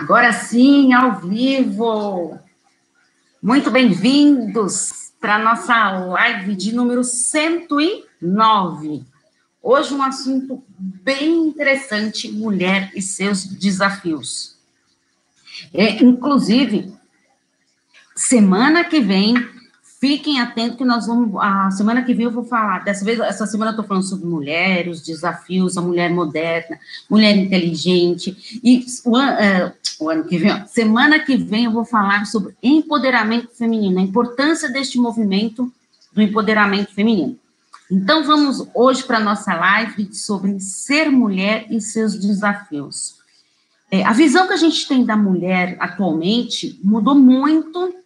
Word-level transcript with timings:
Agora 0.00 0.32
sim, 0.32 0.92
ao 0.94 1.20
vivo. 1.20 2.38
Muito 3.42 3.70
bem-vindos 3.70 5.12
para 5.20 5.36
a 5.36 5.38
nossa 5.38 5.90
live 5.90 6.56
de 6.56 6.74
número 6.74 7.04
109. 7.04 9.04
Hoje 9.62 9.92
um 9.92 10.02
assunto 10.02 10.64
bem 10.78 11.48
interessante, 11.48 12.32
mulher 12.32 12.90
e 12.94 13.02
seus 13.02 13.44
desafios. 13.44 14.56
É, 15.74 16.02
inclusive, 16.02 16.90
semana 18.16 18.84
que 18.84 19.00
vem 19.00 19.34
Fiquem 20.00 20.40
atentos 20.40 20.78
que 20.78 20.84
nós 20.84 21.06
vamos. 21.06 21.38
A 21.38 21.70
semana 21.72 22.02
que 22.02 22.14
vem 22.14 22.24
eu 22.24 22.30
vou 22.30 22.42
falar. 22.42 22.82
Dessa 22.82 23.04
vez, 23.04 23.20
essa 23.20 23.46
semana 23.46 23.70
eu 23.70 23.72
estou 23.72 23.84
falando 23.84 24.08
sobre 24.08 24.26
mulheres, 24.26 24.96
os 24.96 25.04
desafios, 25.04 25.76
a 25.76 25.82
mulher 25.82 26.10
moderna, 26.10 26.80
mulher 27.08 27.36
inteligente. 27.36 28.60
E 28.64 28.86
o, 29.04 29.18
uh, 29.18 29.72
o 30.00 30.08
ano 30.08 30.24
que 30.24 30.38
vem, 30.38 30.52
ó, 30.52 30.64
semana 30.64 31.18
que 31.18 31.36
vem 31.36 31.66
eu 31.66 31.70
vou 31.70 31.84
falar 31.84 32.24
sobre 32.24 32.56
empoderamento 32.62 33.50
feminino, 33.54 33.98
a 33.98 34.02
importância 34.02 34.70
deste 34.70 34.96
movimento 34.96 35.70
do 36.14 36.22
empoderamento 36.22 36.94
feminino. 36.94 37.38
Então, 37.90 38.24
vamos 38.24 38.66
hoje 38.72 39.02
para 39.02 39.18
a 39.18 39.22
nossa 39.22 39.54
live 39.54 40.14
sobre 40.14 40.58
ser 40.60 41.10
mulher 41.10 41.66
e 41.68 41.78
seus 41.78 42.18
desafios. 42.18 43.16
É, 43.90 44.02
a 44.04 44.12
visão 44.12 44.46
que 44.46 44.54
a 44.54 44.56
gente 44.56 44.88
tem 44.88 45.04
da 45.04 45.16
mulher 45.16 45.76
atualmente 45.78 46.80
mudou 46.82 47.14
muito 47.14 47.99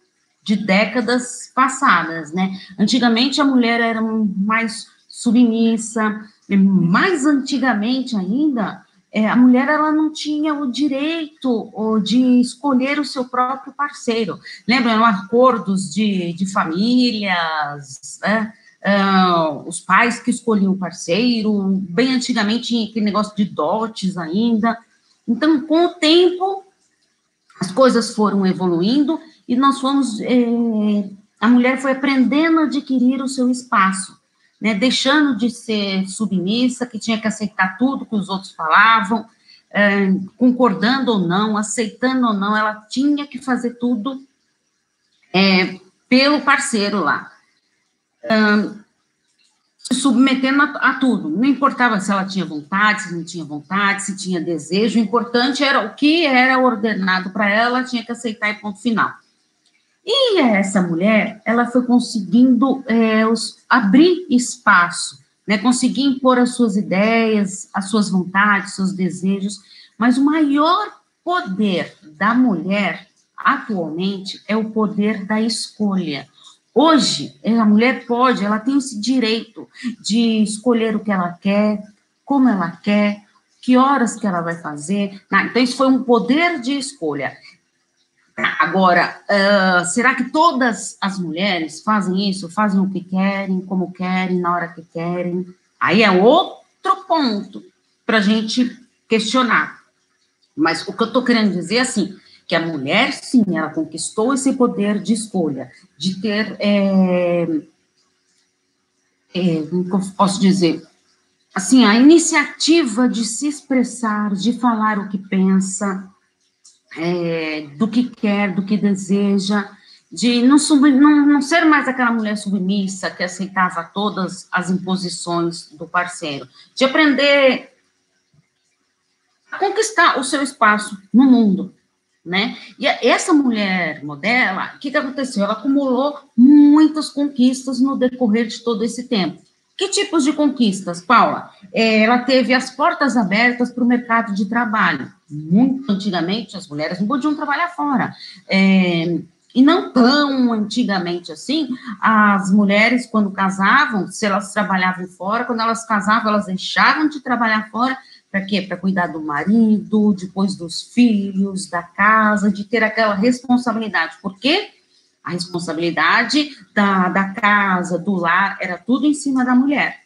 de 0.45 0.55
décadas 0.55 1.51
passadas, 1.55 2.31
né? 2.31 2.51
Antigamente 2.77 3.41
a 3.41 3.43
mulher 3.43 3.81
era 3.81 3.99
mais 3.99 4.87
submissa, 5.09 6.21
mais 6.47 7.25
antigamente 7.25 8.15
ainda, 8.15 8.85
é, 9.11 9.27
a 9.27 9.35
mulher 9.35 9.67
ela 9.67 9.91
não 9.91 10.13
tinha 10.13 10.53
o 10.53 10.71
direito 10.71 11.71
de 12.03 12.41
escolher 12.41 12.99
o 12.99 13.05
seu 13.05 13.25
próprio 13.25 13.73
parceiro. 13.73 14.37
Lembra, 14.67 14.91
eram 14.91 15.05
acordos 15.05 15.91
de, 15.91 16.33
de 16.33 16.45
famílias, 16.45 18.19
né? 18.21 18.53
Uh, 18.85 19.67
os 19.67 19.79
pais 19.79 20.19
que 20.19 20.29
escolhiam 20.29 20.73
o 20.73 20.77
parceiro, 20.77 21.81
bem 21.89 22.13
antigamente 22.13 22.67
tinha 22.67 22.87
aquele 22.87 23.05
negócio 23.05 23.35
de 23.35 23.45
dotes 23.45 24.15
ainda. 24.15 24.77
Então, 25.27 25.61
com 25.61 25.85
o 25.85 25.93
tempo, 25.95 26.63
as 27.59 27.71
coisas 27.71 28.13
foram 28.13 28.45
evoluindo 28.45 29.19
e 29.47 29.55
nós 29.55 29.79
fomos, 29.79 30.19
é, 30.21 31.09
a 31.39 31.47
mulher 31.47 31.79
foi 31.79 31.91
aprendendo 31.91 32.59
a 32.59 32.63
adquirir 32.63 33.21
o 33.21 33.27
seu 33.27 33.49
espaço, 33.49 34.19
né, 34.59 34.73
deixando 34.73 35.37
de 35.37 35.49
ser 35.49 36.07
submissa, 36.07 36.85
que 36.85 36.97
tinha 36.97 37.19
que 37.19 37.27
aceitar 37.27 37.77
tudo 37.77 38.05
que 38.05 38.15
os 38.15 38.29
outros 38.29 38.51
falavam, 38.51 39.25
é, 39.69 40.11
concordando 40.37 41.11
ou 41.11 41.19
não, 41.19 41.57
aceitando 41.57 42.27
ou 42.27 42.33
não, 42.33 42.55
ela 42.55 42.75
tinha 42.89 43.27
que 43.27 43.37
fazer 43.39 43.71
tudo 43.75 44.23
é, 45.33 45.79
pelo 46.09 46.41
parceiro 46.41 47.01
lá. 47.01 47.31
se 49.77 49.93
submetendo 49.93 50.63
a, 50.63 50.65
a, 50.89 50.93
tudo, 50.95 51.29
não 51.29 51.43
importava 51.43 51.99
se 51.99 52.09
ela 52.09 52.25
tinha 52.25 52.45
vontade, 52.45 53.03
se 53.03 53.13
não 53.13 53.23
tinha 53.23 53.43
vontade, 53.43 54.03
se 54.03 54.17
tinha 54.17 54.41
desejo, 54.41 54.97
o 54.97 55.03
importante 55.03 55.63
era 55.63 55.81
o 55.81 55.93
que 55.93 56.25
era 56.25 56.57
ordenado 56.57 57.29
para 57.29 57.47
ela 57.47 57.83
tinha 57.83 58.03
que 58.03 58.11
aceitar 58.11 58.49
e 58.49 58.55
ponto 58.55 58.79
final. 58.79 59.13
E 60.05 60.39
essa 60.39 60.81
mulher, 60.81 61.41
ela 61.43 61.65
foi 61.65 61.83
conseguindo 61.83 62.83
é, 62.85 63.25
os, 63.25 63.57
abrir 63.67 64.27
espaço, 64.29 65.19
né, 65.47 65.57
conseguir 65.57 66.03
impor 66.03 66.37
as 66.37 66.55
suas 66.55 66.75
ideias, 66.75 67.69
as 67.73 67.89
suas 67.89 68.09
vontades, 68.09 68.75
seus 68.75 68.93
desejos, 68.93 69.59
mas 69.97 70.17
o 70.17 70.25
maior 70.25 70.91
poder 71.23 71.95
da 72.17 72.35
mulher 72.35 73.07
atualmente 73.35 74.41
é 74.47 74.55
o 74.55 74.69
poder 74.69 75.25
da 75.25 75.41
escolha. 75.41 76.27
Hoje, 76.73 77.33
a 77.43 77.65
mulher 77.65 78.05
pode, 78.05 78.43
ela 78.43 78.59
tem 78.59 78.77
esse 78.77 78.99
direito 78.99 79.67
de 80.01 80.43
escolher 80.43 80.95
o 80.95 80.99
que 80.99 81.11
ela 81.11 81.31
quer, 81.31 81.81
como 82.23 82.49
ela 82.49 82.71
quer, 82.71 83.23
que 83.61 83.77
horas 83.77 84.15
que 84.15 84.27
ela 84.27 84.41
vai 84.41 84.55
fazer. 84.61 85.21
Então, 85.31 85.63
isso 85.63 85.77
foi 85.77 85.87
um 85.87 86.03
poder 86.03 86.59
de 86.59 86.73
escolha. 86.73 87.35
Agora, 88.37 89.21
uh, 89.29 89.85
será 89.85 90.13
que 90.13 90.25
todas 90.25 90.97
as 90.99 91.17
mulheres 91.17 91.81
fazem 91.81 92.29
isso? 92.29 92.49
Fazem 92.49 92.81
o 92.81 92.89
que 92.89 93.01
querem, 93.01 93.61
como 93.61 93.93
querem, 93.93 94.39
na 94.39 94.53
hora 94.53 94.67
que 94.67 94.81
querem? 94.81 95.47
Aí 95.79 96.03
é 96.03 96.11
outro 96.11 97.05
ponto 97.07 97.63
para 98.05 98.17
a 98.17 98.21
gente 98.21 98.77
questionar. 99.07 99.79
Mas 100.55 100.85
o 100.87 100.93
que 100.93 101.03
eu 101.03 101.07
estou 101.07 101.23
querendo 101.23 101.53
dizer 101.53 101.77
é 101.77 101.81
assim, 101.81 102.17
que 102.47 102.55
a 102.55 102.65
mulher, 102.65 103.13
sim, 103.13 103.43
ela 103.53 103.69
conquistou 103.69 104.33
esse 104.33 104.53
poder 104.53 105.01
de 105.01 105.13
escolha, 105.13 105.71
de 105.97 106.21
ter, 106.21 106.55
é, 106.59 107.47
é, 109.33 109.63
posso 110.15 110.39
dizer, 110.39 110.85
assim, 111.53 111.85
a 111.85 111.95
iniciativa 111.95 113.07
de 113.09 113.25
se 113.25 113.47
expressar, 113.47 114.33
de 114.35 114.53
falar 114.53 114.99
o 114.99 115.09
que 115.09 115.17
pensa, 115.17 116.07
é, 116.97 117.67
do 117.77 117.87
que 117.87 118.09
quer, 118.09 118.53
do 118.53 118.65
que 118.65 118.77
deseja, 118.77 119.69
de 120.11 120.41
não, 120.41 120.57
sub, 120.57 120.89
não, 120.91 121.25
não 121.25 121.41
ser 121.41 121.65
mais 121.65 121.87
aquela 121.87 122.11
mulher 122.11 122.37
submissa 122.37 123.11
que 123.11 123.23
aceitava 123.23 123.83
todas 123.83 124.47
as 124.51 124.69
imposições 124.69 125.69
do 125.71 125.87
parceiro, 125.87 126.47
de 126.73 126.85
aprender 126.85 127.73
a 129.51 129.57
conquistar 129.57 130.19
o 130.19 130.23
seu 130.23 130.41
espaço 130.41 130.97
no 131.13 131.23
mundo, 131.25 131.73
né? 132.25 132.57
E 132.79 132.87
essa 132.87 133.33
mulher 133.33 134.03
modela, 134.03 134.73
o 134.75 134.79
que, 134.79 134.89
que 134.89 134.97
aconteceu? 134.97 135.43
Ela 135.43 135.53
acumulou 135.53 136.19
muitas 136.35 137.09
conquistas 137.09 137.79
no 137.79 137.97
decorrer 137.97 138.47
de 138.47 138.63
todo 138.63 138.83
esse 138.83 139.07
tempo. 139.07 139.44
Que 139.77 139.89
tipos 139.89 140.23
de 140.23 140.31
conquistas, 140.31 141.01
Paula? 141.01 141.49
É, 141.73 141.99
ela 142.03 142.19
teve 142.19 142.53
as 142.53 142.71
portas 142.71 143.17
abertas 143.17 143.71
para 143.71 143.83
o 143.83 143.87
mercado 143.87 144.33
de 144.33 144.45
trabalho. 144.45 145.11
Muito 145.29 145.91
antigamente, 145.91 146.55
as 146.55 146.67
mulheres 146.67 146.99
não 146.99 147.07
podiam 147.07 147.35
trabalhar 147.35 147.69
fora. 147.69 148.15
É, 148.47 149.19
e 149.53 149.61
não 149.61 149.91
tão 149.93 150.51
antigamente 150.51 151.31
assim, 151.31 151.69
as 152.01 152.51
mulheres, 152.51 153.05
quando 153.05 153.31
casavam, 153.31 154.07
se 154.07 154.25
elas 154.25 154.51
trabalhavam 154.51 155.07
fora, 155.07 155.45
quando 155.45 155.61
elas 155.61 155.85
casavam, 155.85 156.29
elas 156.29 156.45
deixavam 156.45 157.07
de 157.07 157.21
trabalhar 157.21 157.69
fora, 157.69 157.97
para 158.29 158.45
quê? 158.45 158.61
Para 158.61 158.75
cuidar 158.75 159.07
do 159.07 159.21
marido, 159.21 160.13
depois 160.13 160.55
dos 160.55 160.81
filhos, 160.81 161.69
da 161.69 161.81
casa, 161.81 162.51
de 162.51 162.65
ter 162.65 162.83
aquela 162.83 163.15
responsabilidade. 163.15 164.17
Por 164.21 164.37
quê? 164.37 164.71
A 165.25 165.31
responsabilidade 165.31 166.51
da, 166.73 167.09
da 167.09 167.29
casa, 167.33 167.97
do 167.97 168.13
lar, 168.13 168.57
era 168.61 168.77
tudo 168.77 169.07
em 169.07 169.13
cima 169.13 169.43
da 169.43 169.55
mulher. 169.55 170.01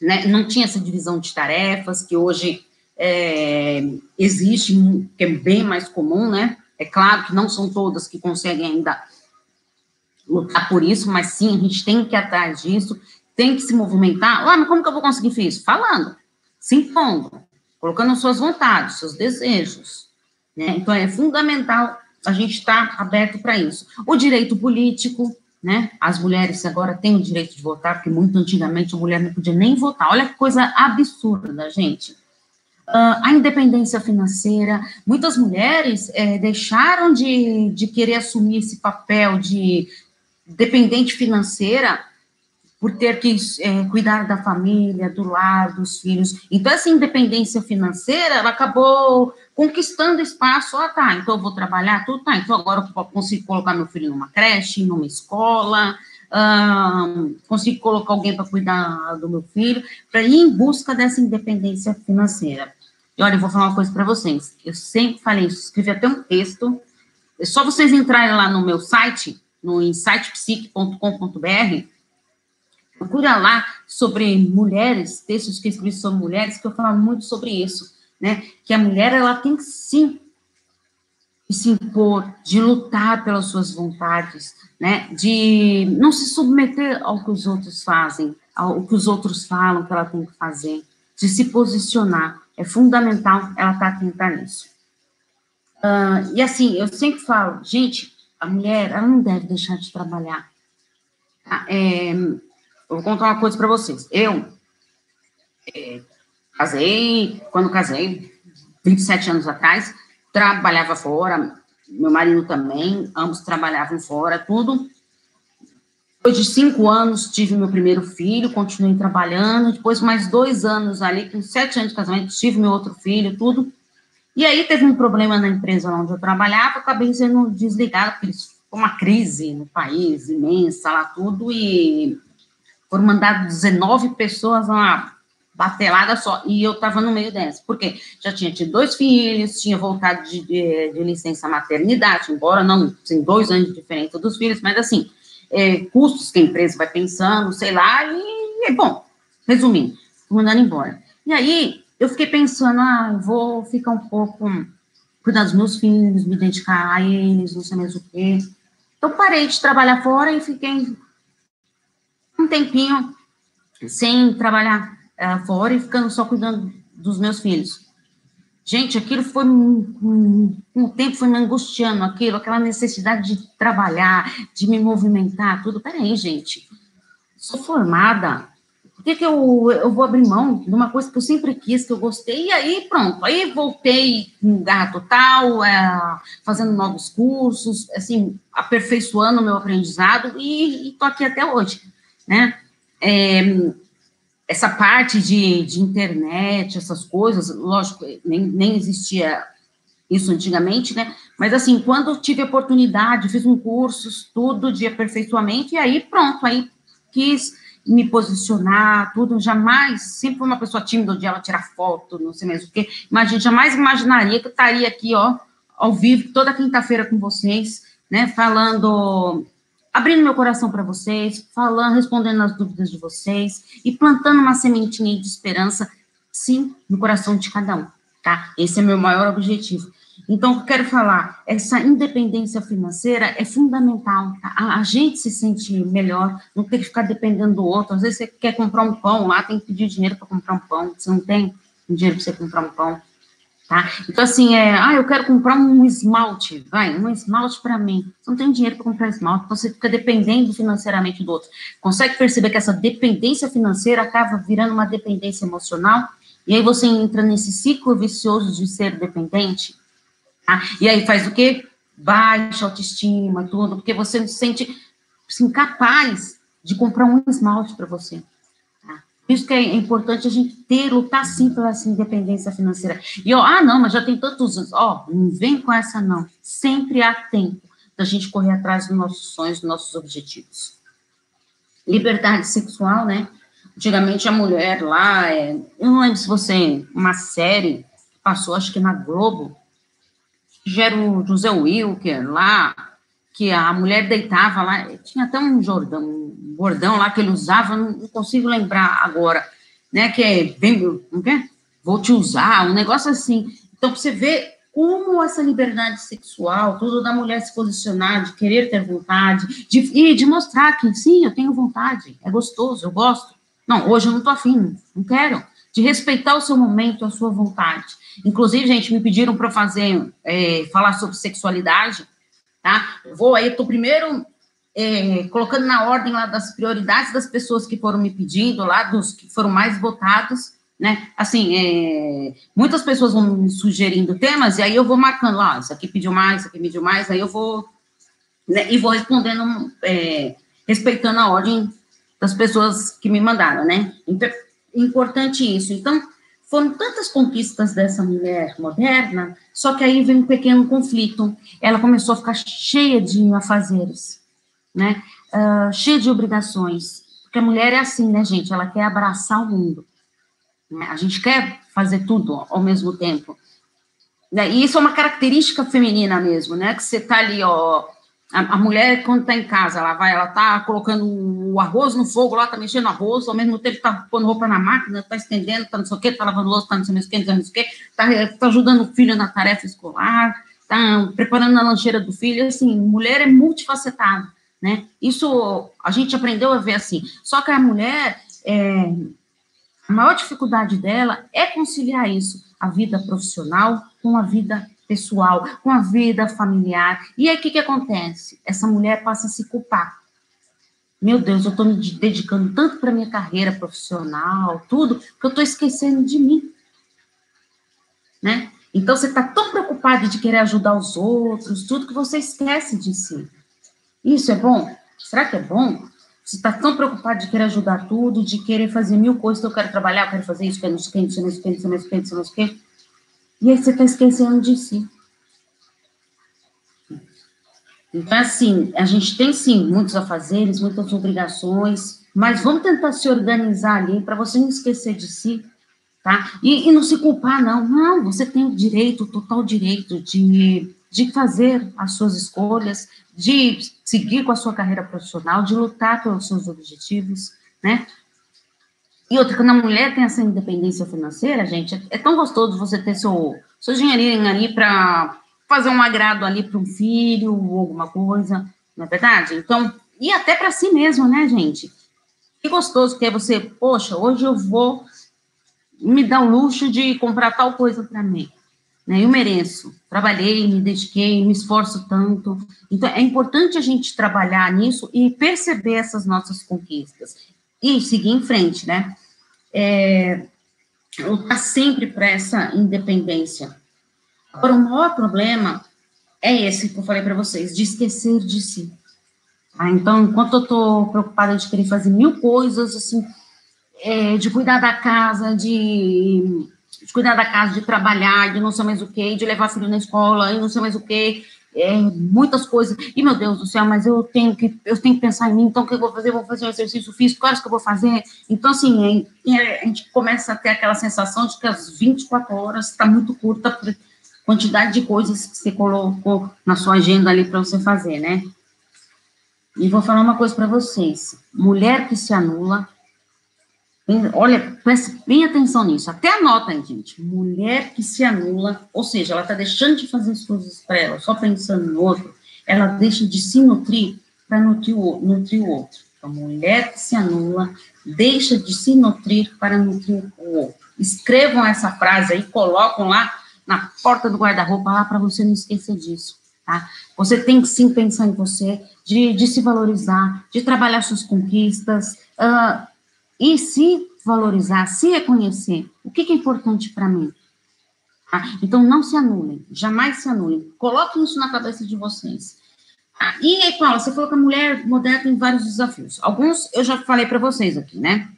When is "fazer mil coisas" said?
418.68-419.42, 491.66-492.74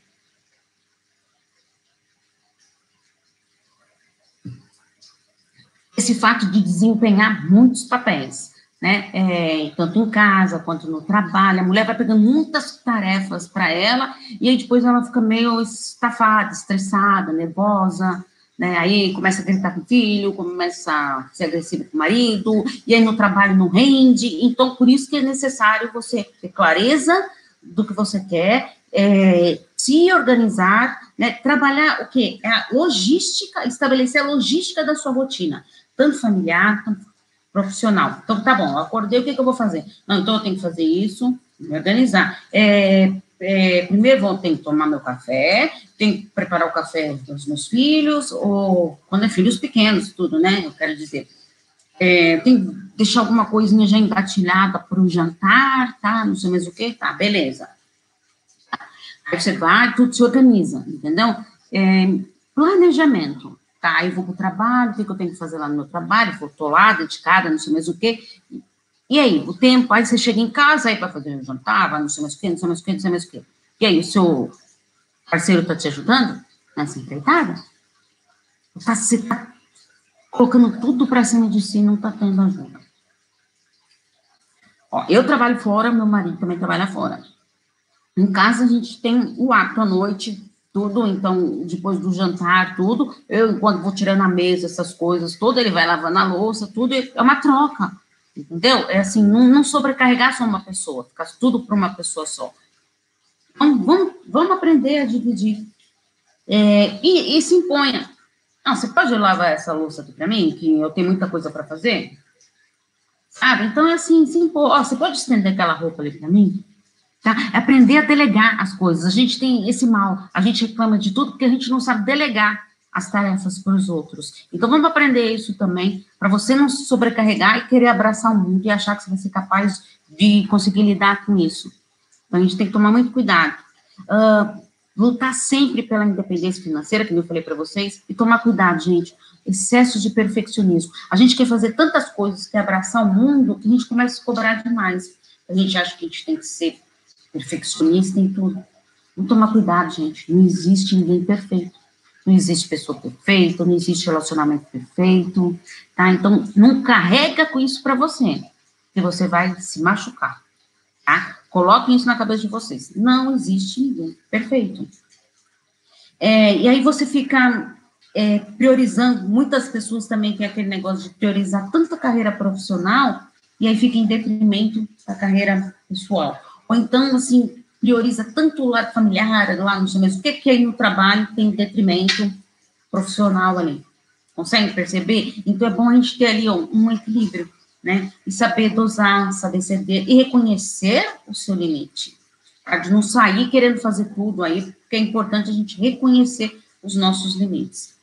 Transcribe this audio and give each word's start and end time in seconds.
esse 5.97 6.15
fato 6.15 6.51
de 6.51 6.61
desempenhar 6.61 7.49
muitos 7.49 7.85
papéis, 7.85 8.53
né? 8.85 9.09
É, 9.14 9.73
tanto 9.79 9.99
em 9.99 10.11
casa 10.11 10.59
quanto 10.59 10.91
no 10.91 11.00
trabalho. 11.00 11.61
A 11.61 11.64
mulher 11.64 11.87
vai 11.87 11.97
pegando 11.97 12.21
muitas 12.21 12.76
tarefas 12.76 13.49
para 13.49 13.71
ela 13.71 14.14
e 14.38 14.47
aí 14.47 14.59
depois 14.59 14.85
ela 14.85 15.03
fica 15.03 15.23
meio 15.23 15.59
estafada, 15.62 16.53
estressada, 16.53 17.33
nervosa. 17.33 18.23
Né? 18.59 18.76
Aí 18.76 19.14
começa 19.14 19.41
a 19.41 19.45
gritar 19.47 19.71
com 19.71 19.81
o 19.81 19.87
filho, 19.87 20.35
começa 20.35 20.93
a 20.93 21.31
ser 21.33 21.45
agressiva 21.45 21.85
com 21.85 21.97
o 21.97 21.99
marido, 21.99 22.62
e 22.87 22.95
aí 22.95 23.03
no 23.03 23.17
trabalho 23.17 23.57
não 23.57 23.69
rende. 23.69 24.45
Então, 24.45 24.76
por 24.76 24.87
isso 24.87 25.09
que 25.09 25.17
é 25.17 25.23
necessário 25.23 25.91
você 25.91 26.23
ter 26.43 26.50
clareza 26.50 27.14
do 27.62 27.87
que 27.87 27.95
você 27.95 28.21
quer, 28.21 28.75
é, 28.93 29.61
se 29.75 30.12
organizar, 30.12 31.00
né? 31.17 31.31
trabalhar 31.43 32.03
o 32.03 32.09
quê? 32.09 32.38
É 32.45 32.49
a 32.49 32.67
logística, 32.71 33.67
estabelecer 33.67 34.21
a 34.21 34.26
logística 34.26 34.85
da 34.85 34.95
sua 34.95 35.11
rotina 35.11 35.64
tanto 35.97 36.19
familiar 36.19 36.85
quanto 36.85 37.07
profissional. 37.55 38.21
Então, 38.25 38.43
tá 38.43 38.53
bom, 38.53 38.77
acordei, 38.77 39.21
o 39.21 39.25
que, 39.25 39.33
que 39.33 39.41
eu 39.41 39.45
vou 39.45 39.55
fazer? 39.55 39.85
Não, 40.09 40.19
então 40.19 40.35
eu 40.35 40.41
tenho 40.41 40.57
que 40.57 40.61
fazer 40.61 40.83
isso, 40.83 41.39
me 41.59 41.77
organizar. 41.77 42.43
É, 42.53 43.13
é, 43.39 43.87
primeiro 43.87 44.23
vou 44.23 44.37
ter 44.37 44.57
que 44.57 44.63
tomar 44.63 44.89
meu 44.89 44.99
café, 44.99 45.73
tenho 45.97 46.15
que 46.15 46.27
preparar 46.35 46.67
o 46.67 46.73
café 46.73 47.15
dos 47.15 47.47
meus 47.47 47.69
filhos, 47.69 48.33
ou 48.33 48.99
quando 49.09 49.25
é 49.25 49.29
filhos 49.29 49.57
pequenos, 49.57 50.13
tudo, 50.13 50.41
né? 50.41 50.63
Eu 50.65 50.73
quero 50.73 50.97
dizer. 50.97 51.29
É, 52.01 52.39
tem 52.39 52.61
que 52.61 52.73
deixar 52.97 53.21
alguma 53.21 53.47
coisinha 53.47 53.87
já 53.87 53.99
engatilhada 53.99 54.81
para 54.81 55.01
o 55.01 55.09
jantar, 55.09 55.97
tá? 56.01 56.25
Não 56.25 56.35
sei 56.35 56.51
mais 56.51 56.67
o 56.67 56.73
que, 56.73 56.93
tá, 56.93 57.13
beleza. 57.13 57.69
Aí 59.31 59.41
você 59.41 59.53
vai, 59.53 59.95
tudo 59.95 60.13
se 60.13 60.25
organiza, 60.25 60.85
entendeu? 60.89 61.37
É, 61.73 62.19
planejamento 62.53 63.57
tá, 63.85 64.03
eu 64.03 64.12
vou 64.12 64.25
para 64.25 64.33
o 64.33 64.37
trabalho, 64.37 64.93
o 64.93 64.95
que, 64.95 65.05
que, 65.05 65.11
eu 65.11 65.14
tenho 65.14 65.31
que 65.31 65.37
fazer 65.37 65.59
lá 65.59 65.69
no 65.69 65.75
meu 65.75 65.85
trabalho, 65.85 66.38
vou, 66.38 66.49
tô 66.49 66.69
lá, 66.69 66.95
dedicada, 66.95 67.50
não 67.50 67.59
sei 67.59 67.71
mais 67.71 67.87
o 67.87 67.95
quê. 67.95 68.26
E 69.11 69.21
aí, 69.21 69.45
o 69.47 69.53
tempo, 69.53 69.93
aí 69.93 70.07
você 70.07 70.17
chega 70.17 70.41
em 70.41 70.50
casa, 70.50 70.88
aí 70.88 70.97
para 70.97 71.12
fazer 71.12 71.37
um 71.37 71.45
jantar, 71.45 71.91
vai 71.91 72.00
não 72.00 72.09
sei 72.09 72.23
mais 72.23 72.35
o 72.35 72.41
quê, 72.41 72.49
não 72.49 72.57
sei 72.57 72.67
mais 72.67 72.81
o 72.81 72.85
quê, 72.85 72.93
não 72.95 73.00
sei 73.00 73.11
mais 73.11 73.25
o 73.25 73.31
quê. 73.31 73.43
E 73.79 73.85
aí, 73.85 73.99
o 73.99 74.03
seu 74.03 74.50
parceiro 75.31 75.61
está 75.61 75.76
te 75.76 75.87
ajudando 75.88 76.43
nessa 76.75 76.99
empreitada? 76.99 77.62
Tá, 78.83 78.95
você 78.95 79.17
está 79.17 79.53
colocando 80.31 80.81
tudo 80.81 81.07
para 81.07 81.23
cima 81.23 81.50
de 81.50 81.61
si, 81.61 81.83
não 81.83 81.97
está 81.97 82.11
tendo 82.11 82.41
ajuda. 82.41 82.81
Ó, 84.91 85.05
eu 85.11 85.26
trabalho 85.26 85.61
fora, 85.61 85.93
meu 85.93 86.07
marido 86.07 86.38
também 86.38 86.59
trabalha 86.59 86.87
fora. 86.87 87.23
Em 88.17 88.33
casa, 88.33 88.64
a 88.64 88.67
gente 88.67 88.99
tem 89.03 89.35
o 89.37 89.53
hábito 89.53 89.83
à 89.83 89.85
noite 89.85 90.44
tudo, 90.75 91.07
então, 91.07 91.62
depois 91.64 92.00
do 92.00 92.12
jantar, 92.12 92.75
tudo, 92.75 93.16
eu, 93.28 93.52
enquanto 93.52 93.81
vou 93.81 93.95
tirando 93.95 94.23
a 94.23 94.28
mesa, 94.28 94.66
essas 94.66 94.93
coisas, 94.93 95.37
tudo, 95.37 95.61
ele 95.61 95.71
vai 95.71 95.87
lavando 95.87 96.19
a 96.19 96.25
louça, 96.25 96.66
tudo, 96.66 96.93
é 96.95 97.23
uma 97.23 97.37
troca, 97.37 97.93
entendeu? 98.37 98.90
É 98.90 98.99
assim, 98.99 99.23
não, 99.23 99.47
não 99.47 99.62
sobrecarregar 99.62 100.37
só 100.37 100.45
uma 100.45 100.61
pessoa, 100.61 101.04
ficar 101.04 101.26
tudo 101.38 101.61
para 101.61 101.76
uma 101.76 101.95
pessoa 101.95 102.26
só. 102.26 102.52
Então, 103.54 103.81
vamos, 103.83 104.14
vamos 104.28 104.50
aprender 104.50 104.99
a 104.99 105.07
dividir. 105.07 105.64
É, 106.47 107.00
e, 107.02 107.38
e 107.38 107.40
se 107.43 107.54
imponha. 107.54 108.11
Não, 108.66 108.75
você 108.75 108.88
pode 108.88 109.14
lavar 109.14 109.52
essa 109.52 109.73
louça 109.73 110.02
aqui 110.02 110.12
para 110.12 110.26
mim, 110.26 110.57
que 110.59 110.81
eu 110.81 110.90
tenho 110.90 111.07
muita 111.07 111.31
coisa 111.31 111.50
para 111.50 111.64
fazer? 111.64 112.19
sabe? 113.35 113.66
Então, 113.66 113.88
é 113.88 113.95
assim, 113.95 114.25
sim, 114.26 114.49
pô, 114.49 114.69
ó, 114.69 114.83
você 114.83 114.95
pode 114.95 115.19
estender 115.19 115.52
aquela 115.52 115.73
roupa 115.73 116.00
ali 116.00 116.12
para 116.12 116.28
mim? 116.28 116.64
Tá? 117.25 117.35
É 117.54 117.57
aprender 117.57 117.97
a 117.97 118.02
delegar 118.02 118.61
as 118.61 118.75
coisas. 118.75 119.07
A 119.07 119.11
gente 119.11 119.38
tem 119.40 119.66
esse 119.66 119.87
mal, 119.87 120.28
a 120.33 120.43
gente 120.43 120.66
reclama 120.66 120.99
de 120.99 121.11
tudo 121.11 121.31
porque 121.31 121.47
a 121.47 121.49
gente 121.49 121.71
não 121.71 121.81
sabe 121.81 122.04
delegar 122.04 122.66
as 122.93 123.11
tarefas 123.11 123.59
para 123.59 123.75
os 123.75 123.88
outros. 123.88 124.47
Então, 124.52 124.69
vamos 124.69 124.87
aprender 124.87 125.35
isso 125.35 125.54
também, 125.54 126.04
para 126.19 126.28
você 126.28 126.54
não 126.54 126.69
se 126.69 126.85
sobrecarregar 126.85 127.57
e 127.57 127.66
querer 127.66 127.88
abraçar 127.88 128.31
o 128.31 128.38
mundo 128.38 128.66
e 128.66 128.71
achar 128.71 128.95
que 128.95 129.02
você 129.02 129.11
vai 129.11 129.19
ser 129.19 129.31
capaz 129.31 129.83
de 130.07 130.47
conseguir 130.49 130.83
lidar 130.83 131.25
com 131.25 131.37
isso. 131.38 131.73
Então, 132.28 132.38
a 132.38 132.43
gente 132.43 132.59
tem 132.59 132.66
que 132.66 132.73
tomar 132.75 132.93
muito 132.93 133.11
cuidado. 133.11 133.57
Uh, 134.02 134.62
lutar 134.95 135.33
sempre 135.33 135.83
pela 135.83 136.04
independência 136.04 136.62
financeira, 136.62 137.07
que 137.07 137.14
eu 137.14 137.25
falei 137.25 137.43
para 137.43 137.54
vocês, 137.54 138.02
e 138.07 138.12
tomar 138.12 138.40
cuidado, 138.40 138.81
gente. 138.83 139.16
Excesso 139.47 139.99
de 139.99 140.11
perfeccionismo. 140.11 140.93
A 141.11 141.16
gente 141.16 141.35
quer 141.35 141.47
fazer 141.47 141.73
tantas 141.73 142.11
coisas, 142.11 142.47
quer 142.47 142.59
abraçar 142.59 143.02
o 143.02 143.12
mundo, 143.12 143.57
que 143.57 143.66
a 143.66 143.71
gente 143.71 143.87
começa 143.87 144.21
a 144.21 144.25
cobrar 144.25 144.62
demais. 144.62 145.16
A 145.49 145.54
gente 145.54 145.76
acha 145.76 145.97
que 145.97 146.04
a 146.04 146.09
gente 146.09 146.25
tem 146.26 146.37
que 146.37 146.47
ser 146.47 146.78
perfeccionista 147.35 148.21
em 148.21 148.33
tudo. 148.33 148.64
Vamos 149.17 149.29
tomar 149.29 149.53
cuidado, 149.53 149.93
gente. 149.93 150.33
Não 150.33 150.47
existe 150.47 150.95
ninguém 150.95 151.25
perfeito. 151.25 151.76
Não 152.25 152.33
existe 152.33 152.69
pessoa 152.69 152.99
perfeita, 152.99 153.64
não 153.64 153.75
existe 153.75 154.07
relacionamento 154.07 154.64
perfeito, 154.73 155.59
tá? 155.95 156.11
Então, 156.11 156.49
não 156.57 156.83
carrega 156.83 157.45
com 157.45 157.61
isso 157.61 157.83
para 157.83 157.95
você, 157.95 158.43
que 158.95 159.00
você 159.00 159.29
vai 159.29 159.61
se 159.61 159.83
machucar, 159.83 160.43
tá? 161.05 161.38
Coloquem 161.50 161.97
isso 161.97 162.07
na 162.07 162.17
cabeça 162.17 162.43
de 162.43 162.49
vocês. 162.49 162.93
Não 162.97 163.35
existe 163.35 163.81
ninguém 163.81 164.17
perfeito. 164.31 164.88
É, 166.19 166.57
e 166.57 166.67
aí 166.67 166.83
você 166.83 167.05
fica 167.05 167.76
é, 168.14 168.38
priorizando, 168.38 169.29
muitas 169.29 169.69
pessoas 169.69 170.07
também 170.07 170.35
têm 170.35 170.47
aquele 170.47 170.69
negócio 170.69 171.11
de 171.11 171.14
priorizar 171.14 171.71
tanto 171.71 171.95
a 171.95 171.99
carreira 171.99 172.33
profissional, 172.33 173.21
e 173.61 173.69
aí 173.69 173.76
fica 173.76 173.99
em 173.99 174.07
detrimento 174.07 174.88
da 175.07 175.14
carreira 175.14 175.75
pessoal. 175.87 176.41
Ou 176.75 176.81
então, 176.81 177.16
assim, 177.16 177.62
prioriza 177.81 178.25
tanto 178.25 178.62
o 178.62 178.69
lado 178.69 178.93
familiar, 178.93 179.57
lá 179.59 179.78
no 179.78 180.00
mesmo, 180.00 180.19
o 180.19 180.23
que, 180.23 180.33
que 180.35 180.50
aí 180.50 180.64
no 180.64 180.73
trabalho 180.73 181.28
tem 181.35 181.50
detrimento 181.50 182.31
profissional 182.90 183.59
ali. 183.59 183.85
Consegue 184.35 184.73
perceber? 184.73 185.35
Então, 185.47 185.69
é 185.69 185.71
bom 185.71 185.88
a 185.88 185.95
gente 185.95 186.19
ter 186.19 186.26
ali 186.26 186.49
ó, 186.49 186.57
um 186.73 186.90
equilíbrio 186.90 187.49
né? 187.85 188.11
E 188.26 188.33
saber 188.33 188.71
dosar, 188.71 189.31
saber 189.35 189.61
ceder 189.61 190.09
e 190.09 190.14
reconhecer 190.14 191.07
o 191.28 191.35
seu 191.35 191.54
limite. 191.54 192.16
Para 192.64 192.78
de 192.78 192.90
não 192.90 193.02
sair 193.02 193.50
querendo 193.50 193.78
fazer 193.78 194.07
tudo 194.14 194.43
aí, 194.43 194.62
porque 194.62 194.97
é 194.97 194.99
importante 194.99 195.50
a 195.50 195.52
gente 195.52 195.78
reconhecer 195.78 196.59
os 196.83 196.97
nossos 196.97 197.37
limites. 197.37 197.94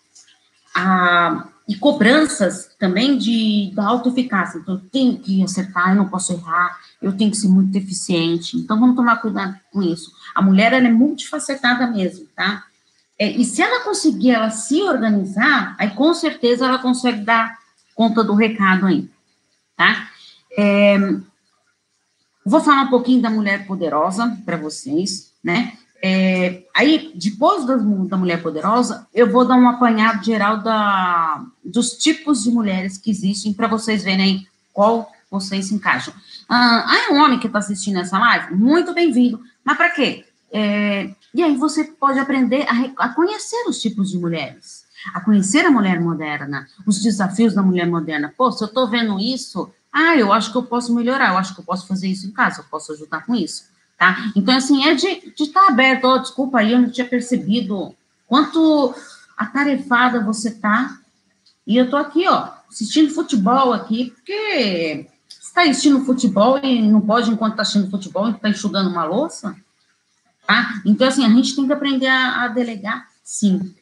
Ah, 0.76 1.48
e 1.68 1.76
cobranças 1.76 2.70
também 2.80 3.18
de, 3.18 3.72
da 3.74 3.86
autoeficácia. 3.86 4.60
Então, 4.60 4.76
eu 4.76 4.82
tenho 4.90 5.20
que 5.20 5.44
acertar, 5.44 5.90
eu 5.90 5.96
não 5.96 6.10
posso 6.10 6.34
errar, 6.34 6.78
eu 7.02 7.16
tenho 7.16 7.32
que 7.32 7.38
ser 7.38 7.48
muito 7.48 7.76
eficiente. 7.78 8.58
Então, 8.58 8.80
vamos 8.80 8.96
tomar 8.96 9.18
cuidado 9.18 9.58
com 9.72 9.82
isso. 9.82 10.12
A 10.36 10.42
mulher, 10.42 10.74
ela 10.74 10.88
é 10.88 10.92
multifacetada 10.92 11.88
mesmo, 11.88 12.26
tá? 12.36 12.66
É, 13.18 13.30
e 13.30 13.46
se 13.46 13.62
ela 13.62 13.84
conseguir 13.84 14.32
ela 14.32 14.50
se 14.50 14.82
organizar, 14.82 15.76
aí 15.78 15.92
com 15.92 16.14
certeza 16.14 16.66
ela 16.66 16.80
consegue 16.80 17.24
dar 17.24 17.58
conta 17.96 18.24
do 18.24 18.34
recado 18.34 18.88
aí 18.88 19.10
tá? 19.82 20.10
É, 20.56 20.98
vou 22.46 22.62
falar 22.62 22.84
um 22.84 22.90
pouquinho 22.90 23.22
da 23.22 23.32
mulher 23.32 23.66
poderosa 23.66 24.38
para 24.46 24.58
vocês, 24.58 25.34
né? 25.44 25.76
É, 26.04 26.64
aí, 26.76 27.12
depois 27.16 27.66
da, 27.66 27.76
da, 27.76 28.18
mulher 28.18 28.42
poderosa, 28.42 29.08
eu 29.14 29.32
vou 29.32 29.46
dar 29.46 29.56
um 29.56 29.70
apanhado 29.70 30.24
geral 30.24 30.62
da, 30.62 31.46
dos 31.64 31.92
tipos 31.92 32.44
de 32.44 32.52
mulheres 32.52 32.98
que 32.98 33.12
existem 33.12 33.54
para 33.54 33.68
vocês 33.68 34.04
verem 34.04 34.48
qual 34.74 35.12
vocês 35.30 35.68
se 35.68 35.76
encaixam. 35.76 36.14
Ah, 36.50 36.86
ah 36.88 37.10
é 37.10 37.14
um 37.14 37.22
homem 37.22 37.40
que 37.40 37.48
está 37.48 37.60
assistindo 37.60 38.00
essa 38.00 38.18
live? 38.18 38.56
Muito 38.56 38.94
bem-vindo. 38.94 39.40
Mas 39.64 39.78
para 39.78 39.90
quê? 39.92 40.26
É, 40.52 41.14
e 41.34 41.44
aí 41.44 41.56
você 41.56 41.84
pode 41.84 42.20
aprender 42.20 42.66
a, 42.68 43.06
a 43.06 43.10
conhecer 43.10 43.64
os 43.68 43.80
tipos 43.80 44.10
de 44.10 44.18
mulheres 44.18 44.90
a 45.14 45.22
conhecer 45.22 45.66
a 45.66 45.72
mulher 45.72 46.00
moderna, 46.00 46.68
os 46.86 47.02
desafios 47.02 47.54
da 47.54 47.64
mulher 47.64 47.88
moderna. 47.88 48.34
Pô, 48.38 48.52
se 48.52 48.64
eu 48.64 48.68
estou 48.68 48.88
vendo 48.90 49.20
isso, 49.20 49.72
ah, 49.92 50.16
eu 50.16 50.32
acho 50.32 50.52
que 50.52 50.58
eu 50.58 50.64
posso 50.64 50.94
melhorar, 50.94 51.30
eu 51.30 51.38
acho 51.38 51.54
que 51.56 51.62
eu 51.62 51.66
posso 51.66 51.88
fazer 51.88 52.08
isso 52.08 52.28
em 52.28 52.32
casa, 52.32 52.62
eu 52.62 52.66
posso 52.66 52.92
ajudar 52.94 53.26
com 53.26 53.36
isso, 53.36 53.64
tá? 54.02 54.32
Então, 54.36 54.58
assim, 54.58 54.84
é 54.84 54.96
de 54.96 55.08
estar 55.40 55.62
tá 55.62 55.68
aberto, 55.68 56.06
oh, 56.06 56.18
desculpa 56.18 56.58
aí, 56.58 56.72
eu 56.72 56.82
não 56.82 56.90
tinha 56.90 57.06
percebido 57.06 57.96
quanto 58.26 58.96
atarefada 59.38 60.24
você 60.24 60.50
tá, 60.50 60.98
e 61.68 61.78
eu 61.78 61.88
tô 61.88 61.98
aqui, 61.98 62.28
ó, 62.28 62.50
assistindo 62.68 63.14
futebol 63.14 63.72
aqui, 63.72 64.10
porque 64.10 65.08
está 65.30 65.62
assistindo 65.62 66.04
futebol 66.04 66.58
e 66.64 66.82
não 66.82 67.00
pode 67.00 67.30
enquanto 67.30 67.52
está 67.52 67.62
assistindo 67.62 67.92
futebol 67.92 68.28
está 68.32 68.50
enxugando 68.50 68.90
uma 68.90 69.04
louça, 69.04 69.56
tá? 70.48 70.82
Então, 70.84 71.08
assim, 71.08 71.24
a 71.24 71.30
gente 71.30 71.56
tem 71.56 71.68
que 71.68 71.74
aprender 71.74 72.08
a, 72.08 72.46
a 72.46 72.48
delegar, 72.48 73.08
sim. 73.24 73.76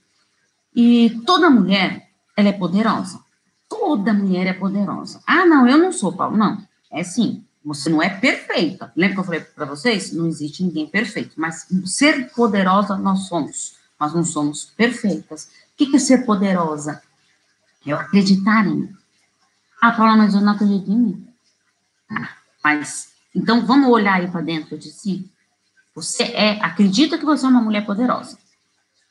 E 0.75 1.21
toda 1.25 1.49
mulher, 1.49 2.09
ela 2.35 2.49
é 2.49 2.53
poderosa. 2.53 3.21
Toda 3.69 4.13
mulher 4.13 4.47
é 4.47 4.53
poderosa. 4.53 5.21
Ah, 5.25 5.45
não, 5.45 5.65
eu 5.65 5.77
não 5.77 5.93
sou, 5.93 6.11
Paulo. 6.11 6.35
Não, 6.35 6.61
é 6.91 7.05
sim. 7.05 7.45
Você 7.63 7.89
não 7.89 8.01
é 8.01 8.09
perfeita. 8.09 8.91
Lembra 8.95 9.15
que 9.15 9.19
eu 9.19 9.25
falei 9.25 9.39
para 9.41 9.65
vocês? 9.65 10.13
Não 10.13 10.27
existe 10.27 10.63
ninguém 10.63 10.87
perfeito. 10.87 11.33
Mas 11.35 11.67
ser 11.85 12.31
poderosa 12.31 12.97
nós 12.97 13.27
somos. 13.27 13.75
Nós 13.99 14.13
não 14.13 14.23
somos 14.23 14.65
perfeitas. 14.77 15.49
O 15.73 15.85
que 15.85 15.95
é 15.95 15.99
ser 15.99 16.25
poderosa? 16.25 17.01
É 17.85 17.91
acreditar 17.91 18.65
em 18.65 18.75
mim. 18.75 18.97
Ah, 19.81 19.91
Paula, 19.91 20.15
mas 20.15 20.33
eu 20.33 20.41
não 20.41 20.53
acredito 20.53 20.89
em 20.89 20.97
mim. 20.97 21.27
Ah, 22.09 22.29
mas, 22.63 23.13
então 23.33 23.65
vamos 23.65 23.89
olhar 23.89 24.15
aí 24.15 24.29
para 24.29 24.41
dentro 24.41 24.77
de 24.77 24.91
si. 24.91 25.29
Você 25.95 26.23
é, 26.23 26.63
acredita 26.63 27.17
que 27.17 27.25
você 27.25 27.45
é 27.45 27.49
uma 27.49 27.61
mulher 27.61 27.85
poderosa. 27.85 28.37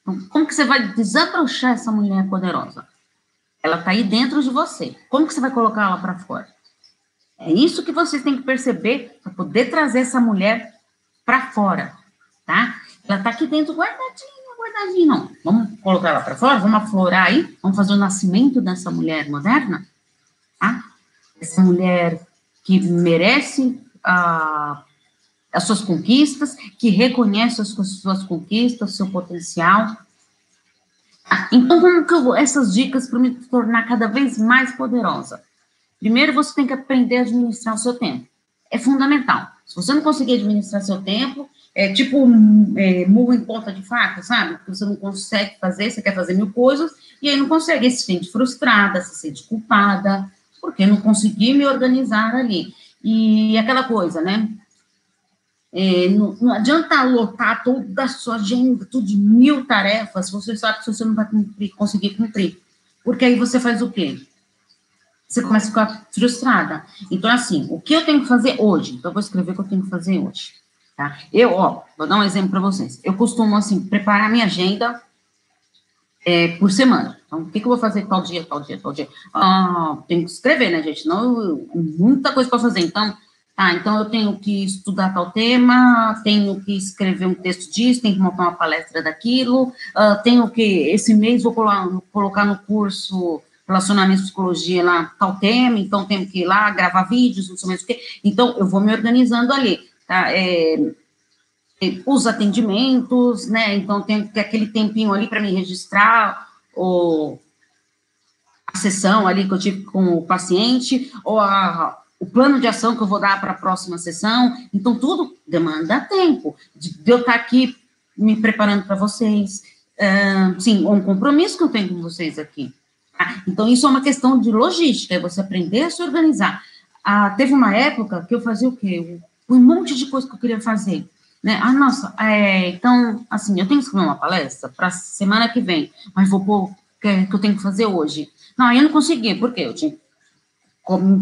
Então, 0.00 0.20
como 0.28 0.46
que 0.46 0.54
você 0.54 0.64
vai 0.64 0.92
desabrochar 0.94 1.72
essa 1.72 1.92
mulher 1.92 2.28
poderosa? 2.28 2.86
Ela 3.62 3.78
está 3.78 3.90
aí 3.90 4.04
dentro 4.04 4.42
de 4.42 4.50
você. 4.50 4.96
Como 5.08 5.26
que 5.26 5.34
você 5.34 5.40
vai 5.40 5.50
colocar 5.50 5.82
ela 5.82 5.98
para 5.98 6.18
fora? 6.18 6.48
É 7.38 7.52
isso 7.52 7.84
que 7.84 7.92
vocês 7.92 8.22
têm 8.22 8.36
que 8.36 8.42
perceber 8.42 9.18
para 9.22 9.32
poder 9.32 9.70
trazer 9.70 10.00
essa 10.00 10.20
mulher 10.20 10.74
para 11.24 11.50
fora, 11.52 11.94
tá? 12.44 12.80
Ela 13.06 13.18
está 13.18 13.30
aqui 13.30 13.46
dentro 13.46 13.74
guardadinha, 13.74 14.56
guardadinha. 14.58 15.06
Não, 15.06 15.30
vamos 15.44 15.80
colocar 15.80 16.08
ela 16.10 16.20
para 16.20 16.36
fora, 16.36 16.58
vamos 16.58 16.82
aflorar 16.82 17.26
aí, 17.26 17.56
vamos 17.62 17.76
fazer 17.76 17.92
o 17.92 17.96
nascimento 17.96 18.60
dessa 18.60 18.90
mulher 18.90 19.30
moderna, 19.30 19.86
tá? 20.58 20.82
Essa 21.40 21.60
mulher 21.62 22.20
que 22.64 22.80
merece 22.80 23.80
a 24.02 24.82
as 25.52 25.64
suas 25.64 25.80
conquistas, 25.80 26.56
que 26.78 26.90
reconhece 26.90 27.60
as 27.60 27.68
suas, 27.68 28.22
conquistas, 28.22 28.94
seu 28.94 29.08
potencial. 29.10 29.96
Então, 31.50 31.80
como 31.80 32.06
que 32.06 32.14
eu 32.14 32.22
vou, 32.22 32.36
essas 32.36 32.72
dicas 32.72 33.08
para 33.08 33.18
me 33.18 33.34
tornar 33.34 33.86
cada 33.86 34.06
vez 34.06 34.38
mais 34.38 34.74
poderosa? 34.76 35.42
Primeiro, 35.98 36.32
você 36.32 36.54
tem 36.54 36.66
que 36.66 36.72
aprender 36.72 37.18
a 37.18 37.20
administrar 37.22 37.74
o 37.74 37.78
seu 37.78 37.94
tempo. 37.94 38.26
É 38.70 38.78
fundamental. 38.78 39.48
Se 39.66 39.74
você 39.74 39.92
não 39.92 40.00
conseguir 40.00 40.34
administrar 40.34 40.82
seu 40.82 41.02
tempo, 41.02 41.48
é 41.74 41.92
tipo 41.92 42.26
é, 42.76 43.06
murro 43.06 43.34
em 43.34 43.44
ponta 43.44 43.72
de 43.72 43.82
faca, 43.82 44.22
sabe? 44.22 44.58
Você 44.66 44.84
não 44.84 44.96
consegue 44.96 45.56
fazer, 45.60 45.90
você 45.90 46.02
quer 46.02 46.14
fazer 46.14 46.34
mil 46.34 46.52
coisas, 46.52 46.90
e 47.20 47.28
aí 47.28 47.36
não 47.36 47.48
consegue, 47.48 47.86
aí 47.86 47.90
se 47.90 48.02
sente 48.02 48.30
frustrada, 48.30 49.00
se 49.00 49.16
sente 49.16 49.42
culpada, 49.44 50.30
porque 50.60 50.86
não 50.86 50.96
consegui 50.96 51.54
me 51.54 51.66
organizar 51.66 52.34
ali. 52.34 52.74
E 53.02 53.56
aquela 53.58 53.84
coisa, 53.84 54.20
né? 54.20 54.48
É, 55.72 56.08
não, 56.08 56.34
não, 56.40 56.52
adianta 56.52 57.02
lotar 57.02 57.62
toda 57.62 58.04
a 58.04 58.08
sua 58.08 58.36
agenda, 58.36 58.86
tudo 58.86 59.06
de 59.06 59.16
mil 59.16 59.66
tarefas, 59.66 60.30
você 60.30 60.56
sabe 60.56 60.78
que 60.78 60.86
você 60.86 61.04
não 61.04 61.14
vai 61.14 61.28
cumprir, 61.28 61.70
conseguir 61.76 62.10
cumprir. 62.10 62.58
Porque 63.04 63.24
aí 63.24 63.34
você 63.34 63.60
faz 63.60 63.82
o 63.82 63.90
quê? 63.90 64.18
Você 65.28 65.42
começa 65.42 65.66
a 65.66 65.68
ficar 65.68 66.06
frustrada. 66.10 66.86
Então, 67.10 67.30
assim, 67.30 67.66
o 67.70 67.78
que 67.78 67.92
eu 67.92 68.04
tenho 68.04 68.22
que 68.22 68.26
fazer 68.28 68.56
hoje? 68.58 68.94
Então, 68.94 69.10
eu 69.10 69.12
vou 69.12 69.20
escrever 69.20 69.52
o 69.52 69.54
que 69.54 69.60
eu 69.60 69.68
tenho 69.68 69.82
que 69.82 69.90
fazer 69.90 70.18
hoje. 70.18 70.54
Tá? 70.96 71.18
Eu, 71.32 71.52
ó, 71.52 71.82
vou 71.98 72.06
dar 72.06 72.16
um 72.16 72.22
exemplo 72.22 72.50
para 72.50 72.60
vocês. 72.60 72.98
Eu 73.04 73.14
costumo, 73.14 73.54
assim, 73.54 73.80
preparar 73.80 74.30
minha 74.30 74.46
agenda 74.46 75.02
é, 76.24 76.48
por 76.56 76.72
semana. 76.72 77.18
Então, 77.26 77.42
o 77.42 77.46
que, 77.50 77.60
que 77.60 77.66
eu 77.66 77.70
vou 77.70 77.78
fazer 77.78 78.06
tal 78.06 78.22
dia, 78.22 78.42
tal 78.42 78.60
dia, 78.62 78.80
tal 78.82 78.92
dia? 78.92 79.06
Ah, 79.34 79.98
tenho 80.08 80.24
que 80.24 80.30
escrever, 80.30 80.70
né, 80.70 80.82
gente? 80.82 81.06
Não, 81.06 81.66
muita 81.74 82.32
coisa 82.32 82.48
para 82.48 82.58
fazer. 82.58 82.80
Então, 82.80 83.14
ah, 83.54 83.74
então 83.74 83.98
eu 83.98 84.04
tenho 84.06 84.38
que 84.38 84.64
estudar 84.64 85.12
tal 85.12 85.30
tema, 85.32 86.18
tenho 86.24 86.60
que 86.64 86.76
escrever 86.76 87.26
um 87.26 87.34
texto 87.34 87.72
disso, 87.72 88.00
tenho 88.00 88.14
que 88.14 88.20
montar 88.20 88.44
uma 88.44 88.54
palestra 88.54 89.02
daquilo, 89.02 89.64
uh, 89.64 90.22
tenho 90.22 90.48
que, 90.48 90.62
esse 90.62 91.12
mês 91.12 91.42
vou 91.42 91.52
colocar 91.52 92.44
no 92.44 92.56
curso 92.58 93.42
relacionamento 93.68 94.22
psicologia 94.22 94.82
lá 94.82 95.14
tal 95.18 95.36
tema, 95.36 95.78
então 95.78 96.06
tenho 96.06 96.26
que 96.26 96.40
ir 96.40 96.46
lá 96.46 96.70
gravar 96.70 97.04
vídeos, 97.04 97.48
não 97.48 97.56
sei 97.56 97.68
mais 97.68 97.82
o 97.82 97.86
quê. 97.86 98.00
Então, 98.24 98.56
eu 98.58 98.66
vou 98.66 98.80
me 98.80 98.92
organizando 98.92 99.52
ali, 99.52 99.80
tá? 100.06 100.32
É, 100.32 100.74
é 101.80 102.02
os 102.06 102.26
atendimentos, 102.26 103.46
né? 103.46 103.76
Então, 103.76 104.02
tem 104.02 104.26
que 104.26 104.32
ter 104.32 104.40
aquele 104.40 104.68
tempinho 104.68 105.12
ali 105.12 105.28
para 105.28 105.40
me 105.40 105.52
registrar, 105.52 106.48
ou 106.74 107.40
a 108.66 108.76
sessão 108.78 109.26
ali 109.26 109.46
que 109.46 109.54
eu 109.54 109.58
tive 109.58 109.84
com 109.84 110.14
o 110.14 110.26
paciente, 110.26 111.12
ou 111.24 111.38
a 111.38 112.02
o 112.20 112.26
plano 112.26 112.60
de 112.60 112.66
ação 112.66 112.96
que 112.96 113.02
eu 113.02 113.06
vou 113.06 113.20
dar 113.20 113.40
para 113.40 113.52
a 113.52 113.54
próxima 113.54 113.96
sessão. 113.96 114.52
Então, 114.74 114.98
tudo 114.98 115.36
demanda 115.46 116.00
tempo 116.00 116.56
de, 116.74 116.98
de 116.98 117.10
eu 117.12 117.20
estar 117.20 117.34
aqui 117.34 117.76
me 118.16 118.34
preparando 118.36 118.84
para 118.84 118.96
vocês. 118.96 119.62
Uh, 119.96 120.60
sim, 120.60 120.84
um 120.84 121.00
compromisso 121.00 121.56
que 121.56 121.62
eu 121.62 121.68
tenho 121.68 121.88
com 121.90 122.02
vocês 122.02 122.38
aqui. 122.38 122.74
Tá? 123.18 123.42
Então, 123.48 123.68
isso 123.68 123.84
é 123.84 123.90
uma 123.90 124.00
questão 124.00 124.40
de 124.40 124.52
logística, 124.52 125.14
é 125.14 125.18
você 125.18 125.40
aprender 125.40 125.82
a 125.82 125.90
se 125.90 126.00
organizar. 126.00 126.62
Ah, 127.02 127.30
teve 127.30 127.52
uma 127.52 127.74
época 127.74 128.24
que 128.26 128.34
eu 128.34 128.40
fazia 128.40 128.68
o 128.68 128.76
quê? 128.76 129.18
Um 129.48 129.58
monte 129.58 129.96
de 129.96 130.06
coisa 130.06 130.28
que 130.28 130.34
eu 130.34 130.38
queria 130.38 130.60
fazer. 130.60 131.04
Né? 131.42 131.58
Ah, 131.60 131.72
nossa, 131.72 132.14
é, 132.18 132.68
então, 132.70 133.26
assim, 133.28 133.58
eu 133.58 133.66
tenho 133.66 133.80
que 133.80 133.86
escrever 133.86 134.06
uma 134.06 134.14
palestra 134.14 134.68
para 134.68 134.90
semana 134.90 135.48
que 135.48 135.60
vem, 135.60 135.90
mas 136.14 136.30
vou 136.30 136.44
pôr 136.44 136.64
o 136.64 136.76
que, 137.00 137.26
que 137.26 137.34
eu 137.34 137.40
tenho 137.40 137.56
que 137.56 137.62
fazer 137.62 137.86
hoje. 137.86 138.28
Não, 138.56 138.72
eu 138.72 138.82
não 138.82 138.90
consegui, 138.90 139.34
por 139.34 139.52
quê? 139.52 139.62
Eu 139.62 139.74
tinha 139.74 139.94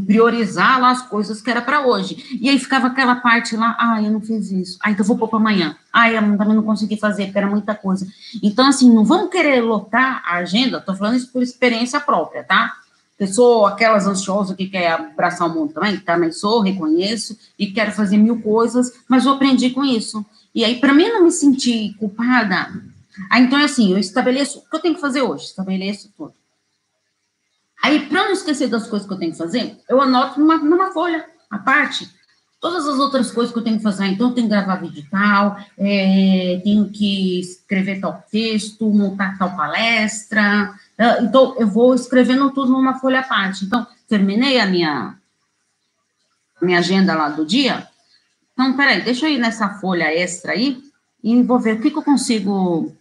priorizar 0.07 0.81
lá 0.81 0.91
as 0.91 1.03
coisas 1.03 1.43
que 1.43 1.51
era 1.51 1.61
para 1.61 1.85
hoje. 1.85 2.39
E 2.41 2.49
aí 2.49 2.59
ficava 2.59 2.87
aquela 2.87 3.17
parte 3.17 3.57
lá, 3.57 3.77
ah, 3.81 4.01
eu 4.01 4.13
não 4.13 4.21
fiz 4.21 4.53
isso. 4.53 4.79
Ah, 4.81 4.93
então 4.93 5.05
vou 5.05 5.19
pôr 5.19 5.29
para 5.29 5.39
amanhã. 5.39 5.77
Ah, 5.93 6.11
eu 6.11 6.21
também 6.39 6.55
não 6.55 6.63
consegui 6.63 6.97
fazer, 6.97 7.25
porque 7.25 7.39
era 7.39 7.49
muita 7.49 7.75
coisa. 7.75 8.07
Então, 8.43 8.67
assim, 8.67 8.93
não 8.95 9.05
vamos 9.05 9.31
querer 9.31 9.61
lotar 9.63 10.23
a 10.25 10.37
agenda, 10.37 10.79
estou 10.79 10.95
falando 10.95 11.17
isso 11.17 11.33
por 11.33 11.43
experiência 11.43 11.99
própria, 11.99 12.45
tá? 12.45 12.77
Eu 13.19 13.27
sou 13.27 13.67
aquelas 13.67 14.07
ansiosas 14.07 14.55
que 14.57 14.67
quer 14.67 14.93
abraçar 14.93 15.49
o 15.49 15.53
mundo 15.53 15.73
também, 15.73 15.97
também 15.99 16.31
sou, 16.31 16.61
reconheço, 16.61 17.37
e 17.59 17.67
quero 17.67 17.91
fazer 17.91 18.19
mil 18.19 18.41
coisas, 18.43 18.93
mas 19.09 19.25
eu 19.25 19.33
aprendi 19.33 19.71
com 19.71 19.83
isso. 19.83 20.25
E 20.55 20.65
aí, 20.65 20.79
para 20.79 20.95
mim 20.95 21.09
não 21.09 21.25
me 21.25 21.33
sentir 21.33 21.95
culpada, 21.99 22.73
aí, 23.31 23.43
então 23.43 23.59
é 23.59 23.65
assim, 23.65 23.91
eu 23.91 23.99
estabeleço 23.99 24.59
o 24.59 24.63
que 24.71 24.77
eu 24.77 24.81
tenho 24.81 24.95
que 24.95 25.01
fazer 25.01 25.23
hoje, 25.23 25.47
estabeleço 25.47 26.11
tudo. 26.17 26.35
Aí, 27.87 28.05
para 28.09 28.25
não 28.25 28.33
esquecer 28.33 28.67
das 28.67 28.89
coisas 28.89 29.07
que 29.07 29.15
eu 29.15 29.19
tenho 29.19 29.31
que 29.31 29.39
fazer, 29.39 29.79
eu 29.89 30.01
anoto 30.01 30.41
numa, 30.41 30.59
numa 30.59 30.91
folha, 30.91 31.25
a 31.49 31.57
parte, 31.57 32.11
todas 32.61 32.85
as 32.85 32.99
outras 32.99 33.31
coisas 33.31 33.53
que 33.53 33.61
eu 33.61 33.63
tenho 33.63 33.77
que 33.77 33.83
fazer. 33.85 34.07
Então, 34.07 34.31
eu 34.31 34.35
tenho 34.35 34.49
que 34.49 34.55
gravar 34.55 34.75
vídeo 34.75 35.07
tal, 35.09 35.57
é, 35.79 36.61
tenho 36.65 36.91
que 36.91 37.39
escrever 37.39 38.01
tal 38.01 38.25
texto, 38.29 38.91
montar 38.91 39.39
tal 39.39 39.55
palestra. 39.55 40.75
É, 40.99 41.23
então, 41.23 41.55
eu 41.61 41.69
vou 41.69 41.95
escrevendo 41.95 42.51
tudo 42.51 42.73
numa 42.73 42.99
folha 42.99 43.21
à 43.21 43.23
parte. 43.23 43.65
Então, 43.65 43.87
terminei 44.09 44.59
a 44.59 44.67
minha, 44.67 45.15
minha 46.61 46.81
agenda 46.81 47.15
lá 47.15 47.29
do 47.29 47.47
dia. 47.47 47.87
Então, 48.53 48.77
peraí, 48.77 49.03
deixa 49.03 49.29
eu 49.29 49.33
ir 49.35 49.39
nessa 49.39 49.69
folha 49.75 50.13
extra 50.13 50.55
aí 50.55 50.83
e 51.23 51.41
vou 51.41 51.61
ver 51.61 51.77
o 51.77 51.81
que, 51.81 51.93
que 51.93 51.99
eu 51.99 52.03
consigo. 52.03 52.93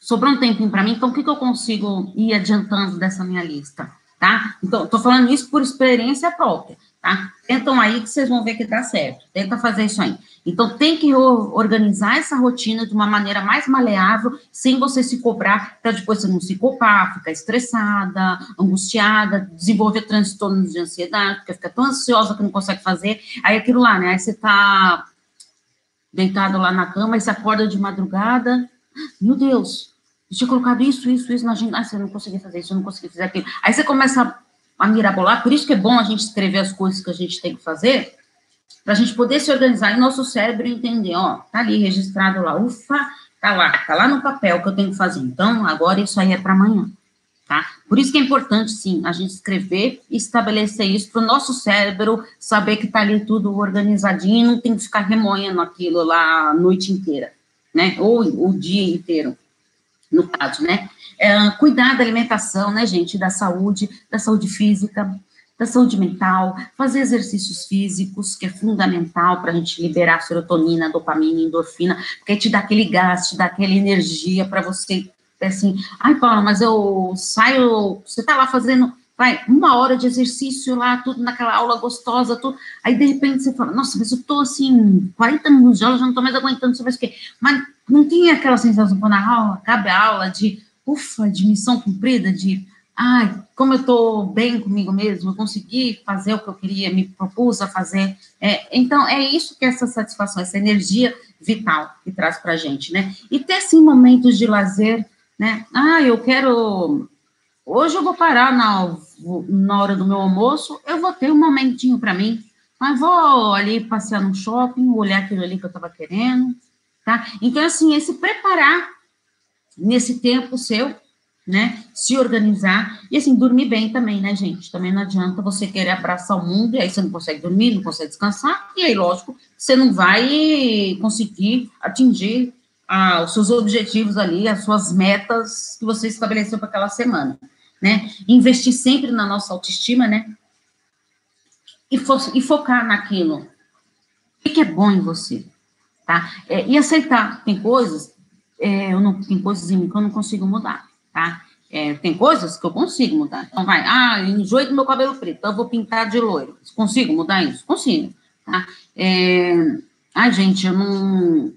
Sobrou 0.00 0.32
um 0.32 0.40
tempinho 0.40 0.70
para 0.70 0.82
mim, 0.82 0.92
então 0.92 1.10
o 1.10 1.12
que, 1.12 1.22
que 1.22 1.28
eu 1.28 1.36
consigo 1.36 2.10
ir 2.16 2.32
adiantando 2.32 2.98
dessa 2.98 3.22
minha 3.22 3.44
lista? 3.44 3.92
Tá? 4.24 4.56
Então, 4.62 4.84
estou 4.84 4.98
falando 4.98 5.30
isso 5.30 5.50
por 5.50 5.60
experiência 5.60 6.32
própria, 6.32 6.78
tá? 7.02 7.30
Tentam 7.46 7.78
aí 7.78 8.00
que 8.00 8.08
vocês 8.08 8.26
vão 8.26 8.42
ver 8.42 8.54
que 8.54 8.64
dá 8.64 8.82
certo. 8.82 9.26
Tenta 9.34 9.58
fazer 9.58 9.84
isso 9.84 10.00
aí. 10.00 10.16
Então, 10.46 10.78
tem 10.78 10.96
que 10.96 11.14
organizar 11.14 12.16
essa 12.16 12.34
rotina 12.34 12.86
de 12.86 12.94
uma 12.94 13.06
maneira 13.06 13.42
mais 13.42 13.68
maleável, 13.68 14.38
sem 14.50 14.78
você 14.78 15.02
se 15.02 15.18
cobrar, 15.18 15.78
para 15.82 15.92
depois 15.92 16.22
você 16.22 16.28
não 16.28 16.40
se 16.40 16.56
culpar, 16.56 17.12
ficar 17.12 17.32
estressada, 17.32 18.38
angustiada, 18.58 19.50
desenvolver 19.52 20.02
transtornos 20.02 20.72
de 20.72 20.78
ansiedade, 20.78 21.36
porque 21.36 21.52
fica 21.52 21.68
tão 21.68 21.84
ansiosa 21.84 22.34
que 22.34 22.42
não 22.42 22.50
consegue 22.50 22.82
fazer. 22.82 23.20
Aí 23.42 23.58
aquilo 23.58 23.80
lá, 23.80 23.98
né? 23.98 24.12
Aí 24.12 24.18
você 24.18 24.32
tá 24.32 25.04
deitado 26.10 26.56
lá 26.56 26.72
na 26.72 26.86
cama, 26.86 27.18
e 27.18 27.20
você 27.20 27.30
acorda 27.30 27.68
de 27.68 27.78
madrugada. 27.78 28.70
Meu 29.20 29.36
Deus, 29.36 29.93
eu 30.34 30.38
tinha 30.38 30.48
colocado 30.48 30.82
isso, 30.82 31.08
isso, 31.08 31.32
isso 31.32 31.46
na 31.46 31.52
agenda. 31.52 31.78
Ah, 31.78 31.84
você 31.84 31.96
não 31.96 32.08
conseguia 32.08 32.40
fazer 32.40 32.58
isso, 32.58 32.72
eu 32.72 32.76
não 32.76 32.82
conseguia 32.82 33.10
fazer 33.10 33.22
aquilo. 33.22 33.46
Aí 33.62 33.72
você 33.72 33.84
começa 33.84 34.22
a, 34.22 34.84
a 34.84 34.88
mirabolar. 34.88 35.42
Por 35.42 35.52
isso 35.52 35.66
que 35.66 35.72
é 35.72 35.76
bom 35.76 35.98
a 35.98 36.02
gente 36.02 36.20
escrever 36.20 36.58
as 36.58 36.72
coisas 36.72 37.02
que 37.02 37.10
a 37.10 37.14
gente 37.14 37.40
tem 37.40 37.54
que 37.54 37.62
fazer, 37.62 38.14
para 38.84 38.92
a 38.92 38.96
gente 38.96 39.14
poder 39.14 39.40
se 39.40 39.50
organizar 39.50 39.92
e 39.92 40.00
nosso 40.00 40.24
cérebro 40.24 40.66
entender, 40.66 41.14
ó, 41.14 41.36
tá 41.50 41.60
ali 41.60 41.78
registrado 41.78 42.42
lá, 42.42 42.56
ufa, 42.56 43.08
tá 43.40 43.54
lá, 43.54 43.78
tá 43.78 43.94
lá 43.94 44.08
no 44.08 44.20
papel 44.20 44.60
que 44.60 44.68
eu 44.68 44.74
tenho 44.74 44.90
que 44.90 44.96
fazer. 44.96 45.20
Então, 45.20 45.66
agora 45.66 46.00
isso 46.00 46.20
aí 46.20 46.32
é 46.32 46.36
para 46.36 46.52
amanhã, 46.52 46.90
tá? 47.48 47.64
Por 47.88 47.98
isso 47.98 48.12
que 48.12 48.18
é 48.18 48.20
importante, 48.20 48.72
sim, 48.72 49.00
a 49.04 49.12
gente 49.12 49.30
escrever 49.30 50.02
e 50.10 50.16
estabelecer 50.16 50.86
isso 50.86 51.10
para 51.10 51.22
o 51.22 51.26
nosso 51.26 51.54
cérebro 51.54 52.24
saber 52.38 52.76
que 52.76 52.88
tá 52.88 53.00
ali 53.00 53.24
tudo 53.24 53.56
organizadinho 53.56 54.44
e 54.44 54.48
não 54.48 54.60
tem 54.60 54.76
que 54.76 54.82
ficar 54.82 55.00
remoendo 55.00 55.60
aquilo 55.60 56.02
lá 56.02 56.50
a 56.50 56.54
noite 56.54 56.92
inteira, 56.92 57.32
né? 57.72 57.96
Ou 57.98 58.48
o 58.48 58.52
dia 58.58 58.94
inteiro 58.94 59.38
no 60.14 60.28
caso, 60.28 60.62
né? 60.62 60.88
É, 61.18 61.50
cuidar 61.52 61.96
da 61.96 62.02
alimentação, 62.02 62.72
né, 62.72 62.86
gente, 62.86 63.18
da 63.18 63.30
saúde, 63.30 63.88
da 64.10 64.18
saúde 64.18 64.48
física, 64.48 65.18
da 65.58 65.66
saúde 65.66 65.98
mental, 65.98 66.56
fazer 66.76 67.00
exercícios 67.00 67.66
físicos, 67.66 68.34
que 68.34 68.46
é 68.46 68.48
fundamental 68.48 69.40
para 69.40 69.52
a 69.52 69.54
gente 69.54 69.80
liberar 69.80 70.20
serotonina, 70.20 70.90
dopamina, 70.90 71.40
endorfina, 71.40 71.96
porque 72.18 72.36
te 72.36 72.48
dá 72.48 72.58
aquele 72.58 72.84
gás, 72.86 73.28
te 73.28 73.36
dá 73.36 73.44
aquela 73.44 73.72
energia 73.72 74.44
para 74.44 74.62
você, 74.62 75.08
assim, 75.40 75.76
ai, 76.00 76.16
Paula, 76.16 76.42
mas 76.42 76.60
eu 76.60 77.12
saio, 77.16 78.02
você 78.04 78.20
está 78.20 78.36
lá 78.36 78.48
fazendo, 78.48 78.92
vai, 79.16 79.44
uma 79.46 79.76
hora 79.76 79.96
de 79.96 80.06
exercício 80.06 80.74
lá, 80.74 80.96
tudo 80.98 81.22
naquela 81.22 81.54
aula 81.54 81.78
gostosa, 81.78 82.34
tudo, 82.34 82.56
aí 82.82 82.96
de 82.96 83.06
repente 83.06 83.44
você 83.44 83.54
fala, 83.54 83.72
nossa, 83.72 83.96
mas 83.96 84.10
eu 84.10 84.22
tô 84.22 84.40
assim, 84.40 85.12
40 85.16 85.50
minutos 85.50 85.78
de 85.78 85.84
aula, 85.84 85.98
já 85.98 86.06
não 86.06 86.14
tô 86.14 86.22
mais 86.22 86.34
aguentando, 86.34 86.76
sabe 86.76 86.90
o 86.90 86.98
que, 86.98 87.14
mas 87.40 87.62
não 87.88 88.08
tinha 88.08 88.34
aquela 88.34 88.56
sensação 88.56 88.98
quando 88.98 89.12
a 89.12 89.26
aula, 89.26 89.56
cabe 89.64 89.88
a 89.88 90.06
aula 90.06 90.28
de, 90.28 90.62
ufa, 90.86 91.28
de 91.28 91.46
missão 91.46 91.80
cumprida, 91.80 92.32
de, 92.32 92.66
ai, 92.96 93.42
como 93.54 93.74
eu 93.74 93.80
estou 93.80 94.26
bem 94.26 94.60
comigo 94.60 94.92
mesmo, 94.92 95.30
eu 95.30 95.34
consegui 95.34 96.00
fazer 96.04 96.34
o 96.34 96.38
que 96.38 96.48
eu 96.48 96.54
queria, 96.54 96.92
me 96.92 97.04
propus 97.04 97.60
a 97.60 97.68
fazer. 97.68 98.16
É, 98.40 98.76
então, 98.76 99.06
é 99.06 99.20
isso 99.20 99.56
que 99.58 99.64
é 99.64 99.68
essa 99.68 99.86
satisfação, 99.86 100.42
essa 100.42 100.58
energia 100.58 101.14
vital 101.40 101.94
que 102.02 102.10
traz 102.10 102.38
para 102.38 102.52
a 102.52 102.56
gente, 102.56 102.92
né? 102.92 103.14
E 103.30 103.38
ter, 103.38 103.60
sim, 103.60 103.82
momentos 103.82 104.38
de 104.38 104.46
lazer, 104.46 105.06
né? 105.38 105.66
Ah, 105.72 106.00
eu 106.00 106.18
quero... 106.18 107.08
Hoje 107.66 107.94
eu 107.94 108.02
vou 108.02 108.14
parar 108.14 108.52
na, 108.52 108.96
na 109.48 109.82
hora 109.82 109.96
do 109.96 110.04
meu 110.04 110.18
almoço, 110.18 110.80
eu 110.86 111.00
vou 111.00 111.12
ter 111.12 111.32
um 111.32 111.38
momentinho 111.38 111.98
para 111.98 112.12
mim, 112.12 112.44
mas 112.78 113.00
vou 113.00 113.54
ali 113.54 113.80
passear 113.80 114.20
no 114.20 114.34
shopping, 114.34 114.90
olhar 114.90 115.20
aquilo 115.20 115.42
ali 115.42 115.58
que 115.58 115.64
eu 115.64 115.68
estava 115.68 115.88
querendo, 115.88 116.54
tá? 117.04 117.26
Então, 117.42 117.64
assim, 117.64 117.94
esse 117.94 118.14
preparar 118.14 118.88
nesse 119.76 120.20
tempo 120.20 120.56
seu, 120.56 120.94
né? 121.46 121.84
Se 121.92 122.16
organizar 122.16 123.00
e, 123.10 123.16
assim, 123.16 123.34
dormir 123.34 123.66
bem 123.66 123.92
também, 123.92 124.20
né, 124.20 124.34
gente? 124.34 124.70
Também 124.70 124.92
não 124.92 125.02
adianta 125.02 125.42
você 125.42 125.66
querer 125.66 125.90
abraçar 125.90 126.38
o 126.38 126.46
mundo 126.46 126.76
e 126.76 126.80
aí 126.80 126.88
você 126.88 127.02
não 127.02 127.10
consegue 127.10 127.42
dormir, 127.42 127.74
não 127.74 127.82
consegue 127.82 128.08
descansar, 128.08 128.70
e 128.76 128.82
aí, 128.82 128.94
lógico, 128.94 129.36
você 129.56 129.76
não 129.76 129.92
vai 129.92 130.96
conseguir 131.00 131.70
atingir 131.80 132.54
ah, 132.88 133.22
os 133.22 133.34
seus 133.34 133.50
objetivos 133.50 134.16
ali, 134.16 134.48
as 134.48 134.64
suas 134.64 134.92
metas 134.92 135.76
que 135.78 135.84
você 135.84 136.08
estabeleceu 136.08 136.58
para 136.58 136.68
aquela 136.68 136.88
semana, 136.88 137.38
né? 137.80 138.10
Investir 138.26 138.72
sempre 138.72 139.10
na 139.10 139.26
nossa 139.26 139.52
autoestima, 139.52 140.06
né? 140.06 140.34
E, 141.90 141.98
fo 141.98 142.16
e 142.34 142.40
focar 142.40 142.86
naquilo. 142.86 143.46
O 144.44 144.50
que 144.50 144.60
é 144.60 144.64
bom 144.64 144.90
em 144.90 145.00
você? 145.00 145.44
Tá? 146.06 146.30
É, 146.48 146.66
e 146.66 146.76
aceitar, 146.76 147.44
tem 147.44 147.60
coisas, 147.60 148.14
é, 148.58 148.92
eu 148.92 149.00
não, 149.00 149.20
tem 149.22 149.40
coisas 149.40 149.70
em 149.70 149.76
mim 149.76 149.88
que 149.88 149.96
eu 149.96 150.00
não 150.00 150.10
consigo 150.10 150.46
mudar, 150.46 150.86
tá? 151.12 151.42
É, 151.70 151.94
tem 151.94 152.14
coisas 152.16 152.56
que 152.56 152.64
eu 152.64 152.70
consigo 152.70 153.16
mudar. 153.16 153.48
Então, 153.50 153.64
vai, 153.64 153.82
ah, 153.84 154.20
enjoei 154.20 154.66
do 154.66 154.74
meu 154.74 154.84
cabelo 154.84 155.14
preto, 155.16 155.38
então 155.38 155.50
eu 155.50 155.56
vou 155.56 155.68
pintar 155.68 156.08
de 156.08 156.20
loiro. 156.20 156.56
Consigo 156.76 157.12
mudar 157.12 157.42
isso? 157.42 157.64
Consigo, 157.66 158.14
tá? 158.44 158.66
É, 158.94 159.54
ai, 160.14 160.32
gente, 160.32 160.66
eu 160.66 160.72
não... 160.72 161.52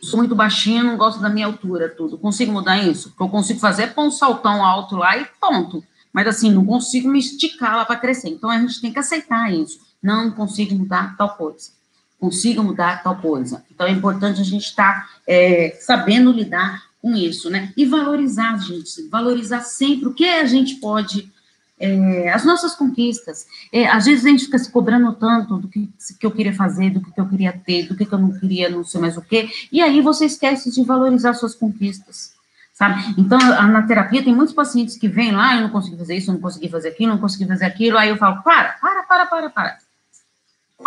Sou 0.00 0.18
muito 0.18 0.34
baixinha, 0.34 0.84
não 0.84 0.96
gosto 0.96 1.20
da 1.20 1.28
minha 1.28 1.46
altura, 1.46 1.88
tudo. 1.88 2.16
Consigo 2.16 2.52
mudar 2.52 2.78
isso? 2.78 3.08
O 3.08 3.12
que 3.12 3.20
eu 3.20 3.28
consigo 3.28 3.58
fazer 3.58 3.82
é 3.82 3.86
pôr 3.88 4.04
um 4.04 4.12
saltão 4.12 4.64
alto 4.64 4.94
lá 4.94 5.18
e 5.18 5.26
ponto. 5.40 5.84
Mas, 6.12 6.28
assim, 6.28 6.52
não 6.52 6.64
consigo 6.64 7.08
me 7.08 7.18
esticar 7.18 7.76
lá 7.76 7.84
para 7.84 7.96
crescer. 7.96 8.28
Então, 8.28 8.48
a 8.48 8.58
gente 8.58 8.80
tem 8.80 8.92
que 8.92 8.98
aceitar 9.00 9.52
isso. 9.52 9.80
Não 10.00 10.30
consigo 10.30 10.72
mudar 10.76 11.16
tal 11.16 11.36
coisa 11.36 11.77
consiga 12.18 12.62
mudar 12.62 13.02
tal 13.02 13.16
coisa. 13.16 13.64
Então, 13.70 13.86
é 13.86 13.90
importante 13.90 14.40
a 14.40 14.44
gente 14.44 14.64
estar 14.64 15.04
tá, 15.04 15.08
é, 15.26 15.76
sabendo 15.80 16.32
lidar 16.32 16.82
com 17.00 17.14
isso, 17.14 17.48
né? 17.48 17.72
E 17.76 17.86
valorizar, 17.86 18.58
gente, 18.58 19.08
valorizar 19.08 19.60
sempre 19.60 20.08
o 20.08 20.14
que 20.14 20.28
a 20.28 20.44
gente 20.44 20.76
pode, 20.76 21.30
é, 21.78 22.30
as 22.30 22.44
nossas 22.44 22.74
conquistas. 22.74 23.46
É, 23.72 23.86
às 23.86 24.04
vezes 24.06 24.24
a 24.26 24.28
gente 24.28 24.46
fica 24.46 24.58
se 24.58 24.70
cobrando 24.70 25.12
tanto 25.14 25.58
do 25.58 25.68
que, 25.68 25.88
que 26.18 26.26
eu 26.26 26.30
queria 26.32 26.52
fazer, 26.52 26.90
do 26.90 27.00
que 27.00 27.18
eu 27.18 27.28
queria 27.28 27.52
ter, 27.52 27.86
do 27.86 27.94
que 27.94 28.12
eu 28.12 28.18
não 28.18 28.32
queria, 28.38 28.68
não 28.68 28.84
sei 28.84 29.00
mais 29.00 29.16
o 29.16 29.22
quê, 29.22 29.48
e 29.70 29.80
aí 29.80 30.00
você 30.00 30.24
esquece 30.24 30.72
de 30.72 30.82
valorizar 30.82 31.34
suas 31.34 31.54
conquistas. 31.54 32.36
Sabe? 32.74 33.02
Então, 33.18 33.38
na 33.38 33.82
terapia 33.82 34.22
tem 34.22 34.32
muitos 34.32 34.54
pacientes 34.54 34.96
que 34.96 35.08
vêm 35.08 35.32
lá, 35.32 35.56
eu 35.56 35.62
não 35.62 35.70
consegui 35.70 35.96
fazer 35.96 36.14
isso, 36.14 36.30
eu 36.30 36.34
não 36.34 36.40
consegui 36.40 36.68
fazer 36.68 36.90
aquilo, 36.90 37.10
não 37.10 37.18
consegui 37.18 37.44
fazer 37.44 37.64
aquilo, 37.64 37.98
aí 37.98 38.08
eu 38.08 38.16
falo, 38.16 38.40
para, 38.44 38.74
para, 38.80 39.02
para, 39.02 39.26
para, 39.26 39.50
para 39.50 39.87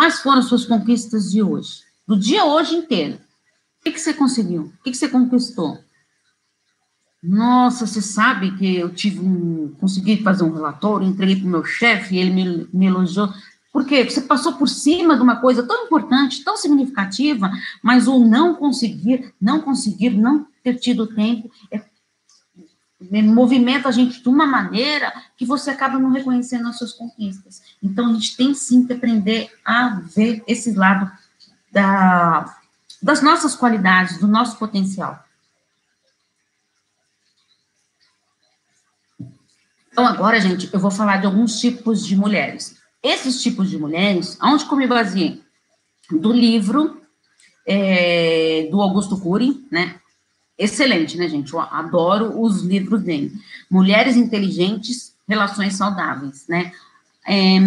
Quais 0.02 0.18
foram 0.18 0.38
as 0.38 0.46
suas 0.46 0.64
conquistas 0.64 1.30
de 1.30 1.40
hoje? 1.40 1.84
Do 2.08 2.18
dia 2.18 2.44
hoje 2.44 2.74
inteiro. 2.74 3.18
O 3.18 3.84
que, 3.84 3.92
que 3.92 4.00
você 4.00 4.12
conseguiu? 4.12 4.62
O 4.62 4.82
que, 4.82 4.90
que 4.90 4.96
você 4.96 5.08
conquistou? 5.08 5.78
Nossa, 7.22 7.86
você 7.86 8.02
sabe 8.02 8.50
que 8.58 8.74
eu 8.74 8.92
tive 8.92 9.20
um. 9.20 9.72
consegui 9.78 10.20
fazer 10.20 10.42
um 10.42 10.52
relatório, 10.52 11.06
entreguei 11.06 11.36
para 11.36 11.46
o 11.46 11.50
meu 11.50 11.64
chefe, 11.64 12.16
ele 12.16 12.30
me, 12.30 12.68
me 12.72 12.86
elogiou. 12.86 13.32
Porque 13.72 14.02
você 14.02 14.22
passou 14.22 14.54
por 14.54 14.68
cima 14.68 15.14
de 15.14 15.22
uma 15.22 15.36
coisa 15.36 15.62
tão 15.62 15.84
importante, 15.84 16.42
tão 16.42 16.56
significativa, 16.56 17.52
mas 17.80 18.08
o 18.08 18.18
não 18.18 18.56
conseguir, 18.56 19.32
não 19.40 19.60
conseguir, 19.60 20.10
não 20.10 20.48
ter 20.64 20.80
tido 20.80 21.06
tempo, 21.06 21.48
é, 21.70 21.80
movimenta 23.10 23.88
a 23.88 23.92
gente 23.92 24.22
de 24.22 24.28
uma 24.28 24.46
maneira 24.46 25.12
que 25.36 25.44
você 25.44 25.70
acaba 25.70 25.98
não 25.98 26.10
reconhecendo 26.10 26.68
as 26.68 26.78
suas 26.78 26.92
conquistas. 26.92 27.62
Então, 27.82 28.10
a 28.10 28.12
gente 28.14 28.36
tem 28.36 28.54
sim 28.54 28.86
que 28.86 28.92
aprender 28.92 29.50
a 29.64 30.00
ver 30.14 30.42
esse 30.46 30.72
lado 30.72 31.10
da, 31.70 32.56
das 33.02 33.22
nossas 33.22 33.54
qualidades, 33.54 34.18
do 34.18 34.26
nosso 34.26 34.58
potencial. 34.58 35.24
Então, 39.90 40.06
agora, 40.06 40.40
gente, 40.40 40.70
eu 40.72 40.80
vou 40.80 40.90
falar 40.90 41.18
de 41.18 41.26
alguns 41.26 41.60
tipos 41.60 42.06
de 42.06 42.16
mulheres. 42.16 42.76
Esses 43.02 43.42
tipos 43.42 43.68
de 43.68 43.78
mulheres, 43.78 44.36
aonde 44.40 44.64
que 44.64 44.72
eu 44.72 44.78
me 44.78 44.86
baseei? 44.86 45.42
Do 46.10 46.32
livro 46.32 47.02
é, 47.66 48.68
do 48.70 48.80
Augusto 48.80 49.20
Cury, 49.20 49.66
né? 49.70 50.00
Excelente, 50.62 51.18
né, 51.18 51.28
gente? 51.28 51.52
Eu 51.52 51.60
adoro 51.60 52.40
os 52.40 52.62
livros 52.62 53.02
dele. 53.02 53.32
Mulheres 53.68 54.16
Inteligentes, 54.16 55.12
Relações 55.28 55.74
Saudáveis, 55.74 56.44
né? 56.48 56.70
É, 57.26 57.58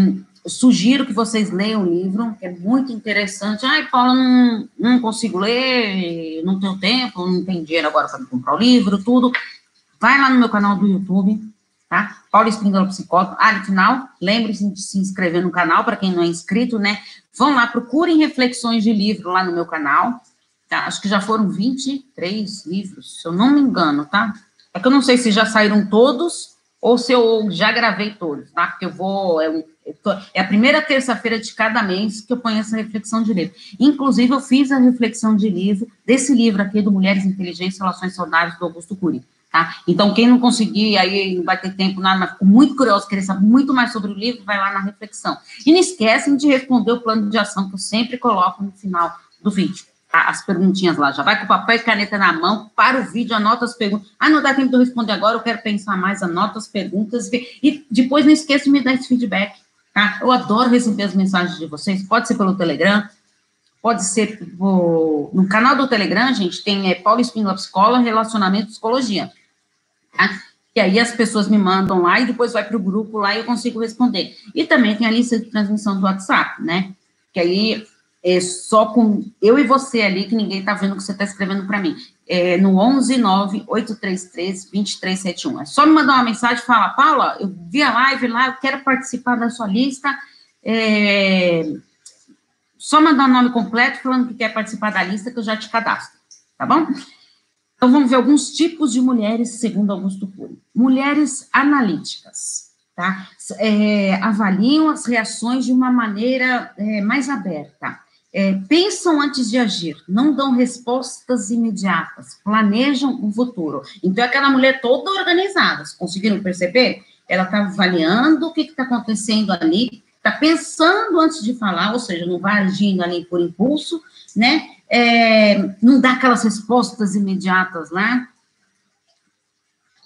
sugiro 0.48 1.06
que 1.06 1.12
vocês 1.12 1.52
leiam 1.52 1.84
o 1.84 1.90
livro, 1.90 2.34
que 2.40 2.46
é 2.46 2.52
muito 2.52 2.94
interessante. 2.94 3.66
Ai, 3.66 3.86
Paula, 3.90 4.14
não, 4.14 4.70
não 4.80 5.00
consigo 5.02 5.38
ler, 5.40 6.42
não 6.46 6.58
tenho 6.58 6.80
tempo, 6.80 7.28
não 7.28 7.44
tenho 7.44 7.66
dinheiro 7.66 7.90
agora 7.90 8.08
para 8.08 8.24
comprar 8.28 8.56
o 8.56 8.60
livro, 8.60 9.04
tudo. 9.04 9.30
Vai 10.00 10.18
lá 10.18 10.30
no 10.30 10.40
meu 10.40 10.48
canal 10.48 10.78
do 10.78 10.88
YouTube, 10.88 11.42
tá? 11.90 12.22
Paula 12.32 12.48
Espíndola 12.48 12.88
Psicóloga. 12.88 13.36
Ah, 13.38 13.58
no 13.58 13.66
final, 13.66 14.08
lembre-se 14.22 14.70
de 14.70 14.82
se 14.82 14.98
inscrever 14.98 15.44
no 15.44 15.52
canal, 15.52 15.84
para 15.84 15.98
quem 15.98 16.14
não 16.14 16.24
é 16.24 16.28
inscrito, 16.28 16.80
né? 16.80 17.02
Vão 17.38 17.56
lá, 17.56 17.68
procurem 17.68 18.20
reflexões 18.20 18.86
de 18.86 18.94
livro 18.94 19.32
lá 19.32 19.44
no 19.44 19.52
meu 19.52 19.66
canal, 19.66 20.22
tá? 20.70 20.86
Acho 20.86 21.02
que 21.02 21.08
já 21.08 21.22
foram 21.22 21.50
23 21.50 22.66
livros, 22.66 23.22
se 23.22 23.28
eu 23.28 23.32
não 23.32 23.52
me 23.52 23.62
engano, 23.62 24.06
tá? 24.06 24.34
É 24.74 24.80
que 24.80 24.88
eu 24.88 24.92
não 24.92 25.02
sei 25.02 25.18
se 25.18 25.32
já 25.32 25.46
saíram 25.46 25.86
todos 25.88 26.56
ou 26.82 26.98
se 26.98 27.12
eu 27.12 27.48
já 27.50 27.72
gravei 27.72 28.14
todos, 28.14 28.52
tá? 28.52 28.68
Porque 28.68 28.86
eu 28.86 28.94
vou. 28.94 29.42
É, 29.42 29.64
é 30.34 30.42
a 30.42 30.48
primeira 30.48 30.82
terça-feira 30.82 31.40
de 31.40 31.54
cada 31.54 31.82
mês 31.82 32.22
que 32.22 32.32
eu 32.32 32.38
ponho 32.38 32.60
essa 32.60 32.76
reflexão 32.76 33.24
de 33.24 33.34
livro. 33.34 33.56
Inclusive, 33.80 34.34
eu 34.34 34.40
fiz 34.40 34.72
a 34.72 34.78
reflexão 34.78 35.36
de 35.36 35.50
livro, 35.50 35.88
desse 36.06 36.34
livro 36.34 36.62
aqui, 36.62 36.82
do 36.82 36.92
Mulheres 36.92 37.26
Inteligentes 37.26 37.80
Relações 37.80 38.14
Saudáveis, 38.14 38.60
do 38.60 38.66
Augusto 38.66 38.96
Cury. 38.96 39.24
Tá? 39.52 39.78
Então, 39.88 40.14
quem 40.14 40.28
não 40.28 40.38
conseguir, 40.38 40.98
aí 40.98 41.36
não 41.36 41.44
vai 41.44 41.60
ter 41.60 41.74
tempo, 41.74 42.02
nada, 42.02 42.20
mas 42.20 42.32
ficou 42.32 42.48
muito 42.48 42.76
curioso, 42.76 43.08
querer 43.08 43.22
saber 43.22 43.46
muito 43.46 43.74
mais 43.74 43.94
sobre 43.94 44.12
o 44.12 44.14
livro, 44.14 44.44
vai 44.44 44.58
lá 44.58 44.74
na 44.74 44.82
reflexão. 44.82 45.38
E 45.66 45.72
não 45.72 45.80
esquecem 45.80 46.36
de 46.36 46.46
responder 46.46 46.92
o 46.92 47.02
plano 47.02 47.30
de 47.30 47.38
ação 47.38 47.70
que 47.70 47.76
eu 47.76 47.80
sempre 47.80 48.18
coloco 48.18 48.62
no 48.62 48.74
final 48.74 49.18
do 49.42 49.50
vídeo. 49.50 49.86
As 50.28 50.46
perguntinhas 50.46 50.98
lá. 50.98 51.12
Já 51.12 51.24
vai 51.24 51.40
com 51.40 51.48
papel 51.48 51.76
e 51.76 51.80
caneta 51.80 52.18
na 52.18 52.34
mão, 52.34 52.70
para 52.76 53.02
o 53.02 53.12
vídeo, 53.12 53.36
anota 53.36 53.66
as 53.66 53.76
perguntas. 53.76 54.08
Ah, 54.20 54.30
não 54.30 54.42
dá 54.42 54.54
tempo 54.54 54.70
de 54.70 54.76
eu 54.76 54.80
responder 54.80 55.14
agora, 55.14 55.36
eu 55.36 55.42
quero 55.42 55.62
pensar 55.62 55.98
mais, 55.98 56.24
anota 56.24 56.58
as 56.58 56.68
perguntas. 56.68 57.30
E 57.34 57.86
depois 57.90 58.26
não 58.26 58.32
esqueça 58.32 58.66
de 58.66 58.72
me 58.72 58.82
dar 58.82 58.94
esse 58.94 59.08
feedback. 59.08 59.54
Tá? 59.94 60.20
Eu 60.22 60.32
adoro 60.32 60.70
receber 60.70 61.04
as 61.04 61.16
mensagens 61.16 61.58
de 61.58 61.66
vocês. 61.68 62.04
Pode 62.04 62.28
ser 62.28 62.36
pelo 62.36 62.56
Telegram, 62.56 63.08
pode 63.82 64.04
ser 64.04 64.40
no 64.60 65.48
canal 65.48 65.76
do 65.76 65.88
Telegram, 65.88 66.34
gente, 66.34 66.64
tem 66.64 66.92
é, 66.92 66.96
Paulo 66.96 67.22
Espíndola 67.22 67.56
Psicóloga, 67.56 68.04
Relacionamento 68.04 68.66
e 68.66 68.72
Psicologia. 68.72 69.32
Tá? 70.16 70.30
E 70.76 70.80
aí 70.82 71.00
as 71.00 71.12
pessoas 71.12 71.48
me 71.48 71.58
mandam 71.58 72.02
lá 72.02 72.20
e 72.20 72.26
depois 72.26 72.52
vai 72.52 72.66
para 72.66 72.76
o 72.76 72.82
grupo 72.82 73.18
lá 73.18 73.34
e 73.34 73.38
eu 73.38 73.46
consigo 73.46 73.80
responder. 73.80 74.36
E 74.54 74.66
também 74.66 74.96
tem 74.96 75.08
a 75.08 75.12
lista 75.12 75.40
de 75.40 75.46
transmissão 75.46 75.98
do 75.98 76.04
WhatsApp, 76.04 76.62
né? 76.62 76.94
Que 77.34 77.40
aí 77.40 77.88
é 78.26 78.42
só 78.42 78.88
com 78.88 79.24
eu 79.40 79.60
e 79.60 79.68
você 79.68 80.02
ali, 80.02 80.26
que 80.26 80.36
ninguém 80.36 80.62
está 80.62 80.74
vendo 80.74 80.94
o 80.94 80.96
que 80.98 81.04
você 81.04 81.12
está 81.12 81.24
escrevendo 81.24 81.68
para 81.68 81.80
mim. 81.80 81.96
É 82.28 82.58
no 82.58 82.80
11 82.80 83.18
9 83.18 83.64
833 83.68 84.64
2371. 84.66 85.62
É 85.62 85.66
só 85.66 85.86
me 85.86 85.92
mandar 85.92 86.16
uma 86.16 86.24
mensagem 86.24 86.58
e 86.58 86.66
falar, 86.66 86.90
Paula, 86.96 87.38
eu 87.40 87.56
vi 87.70 87.84
a 87.84 87.94
live 87.94 88.28
lá, 88.28 88.48
eu 88.48 88.54
quero 88.54 88.84
participar 88.84 89.36
da 89.36 89.52
sua 89.52 89.68
lista. 89.68 90.18
É, 90.64 91.72
só 92.80 93.00
mandar 93.00 93.30
o 93.30 93.32
nome 93.32 93.52
completo 93.52 94.02
falando 94.02 94.30
que 94.30 94.34
quer 94.34 94.52
participar 94.52 94.92
da 94.92 95.04
lista, 95.04 95.30
que 95.30 95.38
eu 95.38 95.44
já 95.44 95.56
te 95.56 95.70
cadastro, 95.70 96.20
tá 96.58 96.66
bom? 96.66 96.88
Então, 97.76 97.92
vamos 97.92 98.10
ver 98.10 98.16
alguns 98.16 98.50
tipos 98.54 98.92
de 98.92 99.02
mulheres, 99.02 99.60
segundo 99.60 99.92
Augusto 99.92 100.26
Cury. 100.36 100.60
Mulheres 100.74 101.48
analíticas, 101.54 102.72
tá? 102.96 103.28
É, 103.60 104.16
avaliam 104.16 104.90
as 104.90 105.06
reações 105.06 105.66
de 105.66 105.72
uma 105.72 105.92
maneira 105.92 106.74
é, 106.76 107.02
mais 107.02 107.30
aberta. 107.30 108.04
É, 108.38 108.60
pensam 108.68 109.22
antes 109.22 109.50
de 109.50 109.58
agir, 109.58 109.96
não 110.10 110.36
dão 110.36 110.52
respostas 110.52 111.52
imediatas, 111.52 112.38
planejam 112.44 113.18
o 113.24 113.32
futuro. 113.32 113.82
Então, 114.04 114.26
é 114.26 114.28
aquela 114.28 114.50
mulher 114.50 114.82
toda 114.82 115.10
organizada, 115.10 115.86
conseguiram 115.98 116.44
perceber? 116.44 117.02
Ela 117.30 117.44
está 117.44 117.60
avaliando 117.60 118.48
o 118.48 118.52
que 118.52 118.64
está 118.64 118.84
acontecendo 118.84 119.54
ali, 119.54 120.04
está 120.18 120.34
pensando 120.34 121.18
antes 121.22 121.42
de 121.42 121.54
falar, 121.54 121.94
ou 121.94 122.00
seja, 122.00 122.26
não 122.26 122.38
vai 122.38 122.64
agindo 122.64 123.02
ali 123.02 123.24
por 123.24 123.40
impulso, 123.40 124.02
né? 124.36 124.68
É, 124.90 125.74
não 125.82 126.02
dá 126.02 126.12
aquelas 126.12 126.44
respostas 126.44 127.16
imediatas, 127.16 127.90
né? 127.90 128.28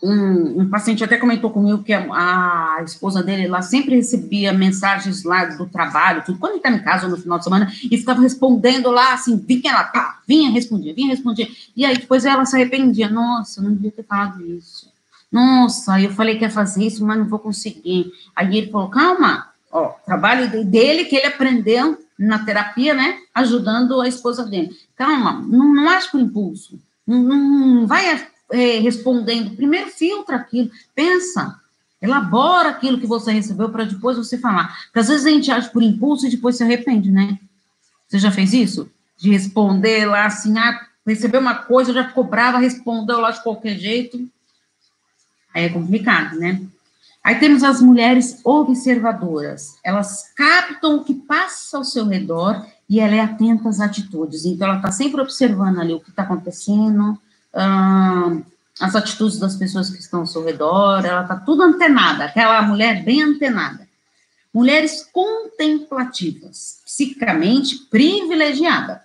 Um, 0.02 0.62
um, 0.62 0.70
paciente 0.70 1.04
até 1.04 1.18
comentou 1.18 1.50
comigo 1.50 1.84
que 1.84 1.92
a, 1.92 2.00
a, 2.00 2.84
esposa 2.84 3.22
dele 3.22 3.50
lá 3.50 3.62
sempre 3.62 3.96
recebia 3.96 4.54
mensagens 4.54 5.26
lá 5.26 5.44
do 5.44 5.66
trabalho, 5.66 6.24
tudo, 6.26 6.40
quando 6.40 6.54
ele 6.54 6.60
estava 6.60 6.76
em 6.78 6.84
casa 6.84 7.10
no 7.10 7.18
final 7.18 7.38
de 7.38 7.44
semana, 7.44 7.74
e 7.84 7.98
ficava 7.98 8.22
respondendo 8.22 8.90
lá, 8.92 9.14
assim, 9.14 9.36
vinha 9.38 9.72
ela, 9.72 9.84
pá, 9.84 10.20
vinha, 10.26 10.52
respondia, 10.52 10.94
vinha, 10.94 11.10
respondia, 11.10 11.50
e 11.76 11.84
aí 11.84 11.98
depois 11.98 12.24
ela 12.24 12.46
se 12.46 12.56
arrependia, 12.56 13.10
nossa, 13.10 13.62
não 13.62 13.74
devia 13.74 13.92
ter 13.92 14.04
falado 14.04 14.42
isso, 14.42 14.90
nossa, 15.30 16.00
eu 16.00 16.12
falei 16.12 16.38
que 16.38 16.46
ia 16.46 16.50
fazer 16.50 16.86
isso, 16.86 17.06
mas 17.06 17.18
não 17.18 17.28
vou 17.28 17.40
conseguir, 17.40 18.10
aí 18.34 18.58
ele 18.58 18.72
falou, 18.72 18.88
calma, 18.88 19.50
ó, 19.70 19.90
trabalho 20.06 20.64
dele 20.64 21.06
que 21.06 21.18
ele 21.18 21.28
aprendeu 21.28 21.98
na 22.18 22.40
terapia, 22.40 22.94
né, 22.94 23.20
ajudando 23.34 24.02
a 24.02 24.08
esposa 24.08 24.46
dele. 24.46 24.76
Calma, 24.96 25.34
não, 25.34 25.74
não 25.74 25.90
age 25.90 26.10
por 26.12 26.20
impulso, 26.20 26.80
não, 27.08 27.22
não 27.22 27.88
vai 27.88 28.10
é, 28.52 28.80
respondendo. 28.80 29.56
Primeiro 29.56 29.90
filtra 29.90 30.38
aquilo, 30.38 30.70
pensa, 30.96 31.60
elabora 32.02 32.70
aquilo 32.70 33.00
que 33.00 33.08
você 33.08 33.32
recebeu 33.32 33.70
para 33.70 33.86
depois 33.86 34.18
você 34.18 34.38
falar. 34.38 34.76
Porque 34.86 35.00
às 35.00 35.08
vezes 35.08 35.26
a 35.26 35.30
gente 35.30 35.52
age 35.52 35.70
por 35.70 35.84
impulso 35.84 36.26
e 36.28 36.32
depois 36.32 36.58
se 36.58 36.64
arrepende, 36.64 37.12
né? 37.12 37.38
Você 38.08 38.20
já 38.20 38.32
fez 38.32 38.54
isso? 38.54 38.90
De 39.18 39.30
responder 39.30 40.06
lá 40.06 40.26
assim, 40.26 40.58
ah, 40.58 40.88
recebeu 41.06 41.42
uma 41.42 41.56
coisa, 41.56 41.94
já 41.94 42.08
ficou 42.08 42.24
brava, 42.24 42.58
respondeu 42.58 43.20
lá 43.20 43.32
de 43.32 43.44
qualquer 43.44 43.78
jeito. 43.78 44.18
Aí 45.54 45.66
é 45.66 45.70
complicado, 45.70 46.38
né? 46.38 46.62
Aí 47.24 47.36
temos 47.36 47.64
as 47.64 47.82
mulheres 47.82 48.40
observadoras. 48.44 49.76
Elas 49.84 50.32
captam 50.36 50.98
o 50.98 51.04
que 51.04 51.14
passa 51.14 51.78
ao 51.78 51.84
seu 51.84 52.06
redor 52.08 52.66
e 52.90 53.00
ela 53.00 53.16
é 53.16 53.20
atenta 53.20 53.70
às 53.70 53.80
atitudes. 53.80 54.46
Então, 54.46 54.68
ela 54.68 54.78
está 54.78 54.92
sempre 54.92 55.22
observando 55.22 55.80
ali 55.80 55.94
o 55.94 56.00
que 56.00 56.10
está 56.10 56.24
acontecendo, 56.24 57.20
as 57.54 58.96
atitudes 58.96 59.40
das 59.40 59.56
pessoas 59.56 59.90
que 59.90 60.00
estão 60.00 60.22
ao 60.22 60.28
seu 60.28 60.44
redor, 60.44 61.06
ela 61.06 61.24
está 61.24 61.36
tudo 61.36 61.64
antenada, 61.64 62.26
aquela 62.26 62.62
mulher 62.62 63.04
bem 63.04 63.22
antenada. 63.22 63.88
Mulheres 64.54 65.08
contemplativas, 65.12 66.82
psicamente 66.86 67.76
privilegiada. 67.90 69.02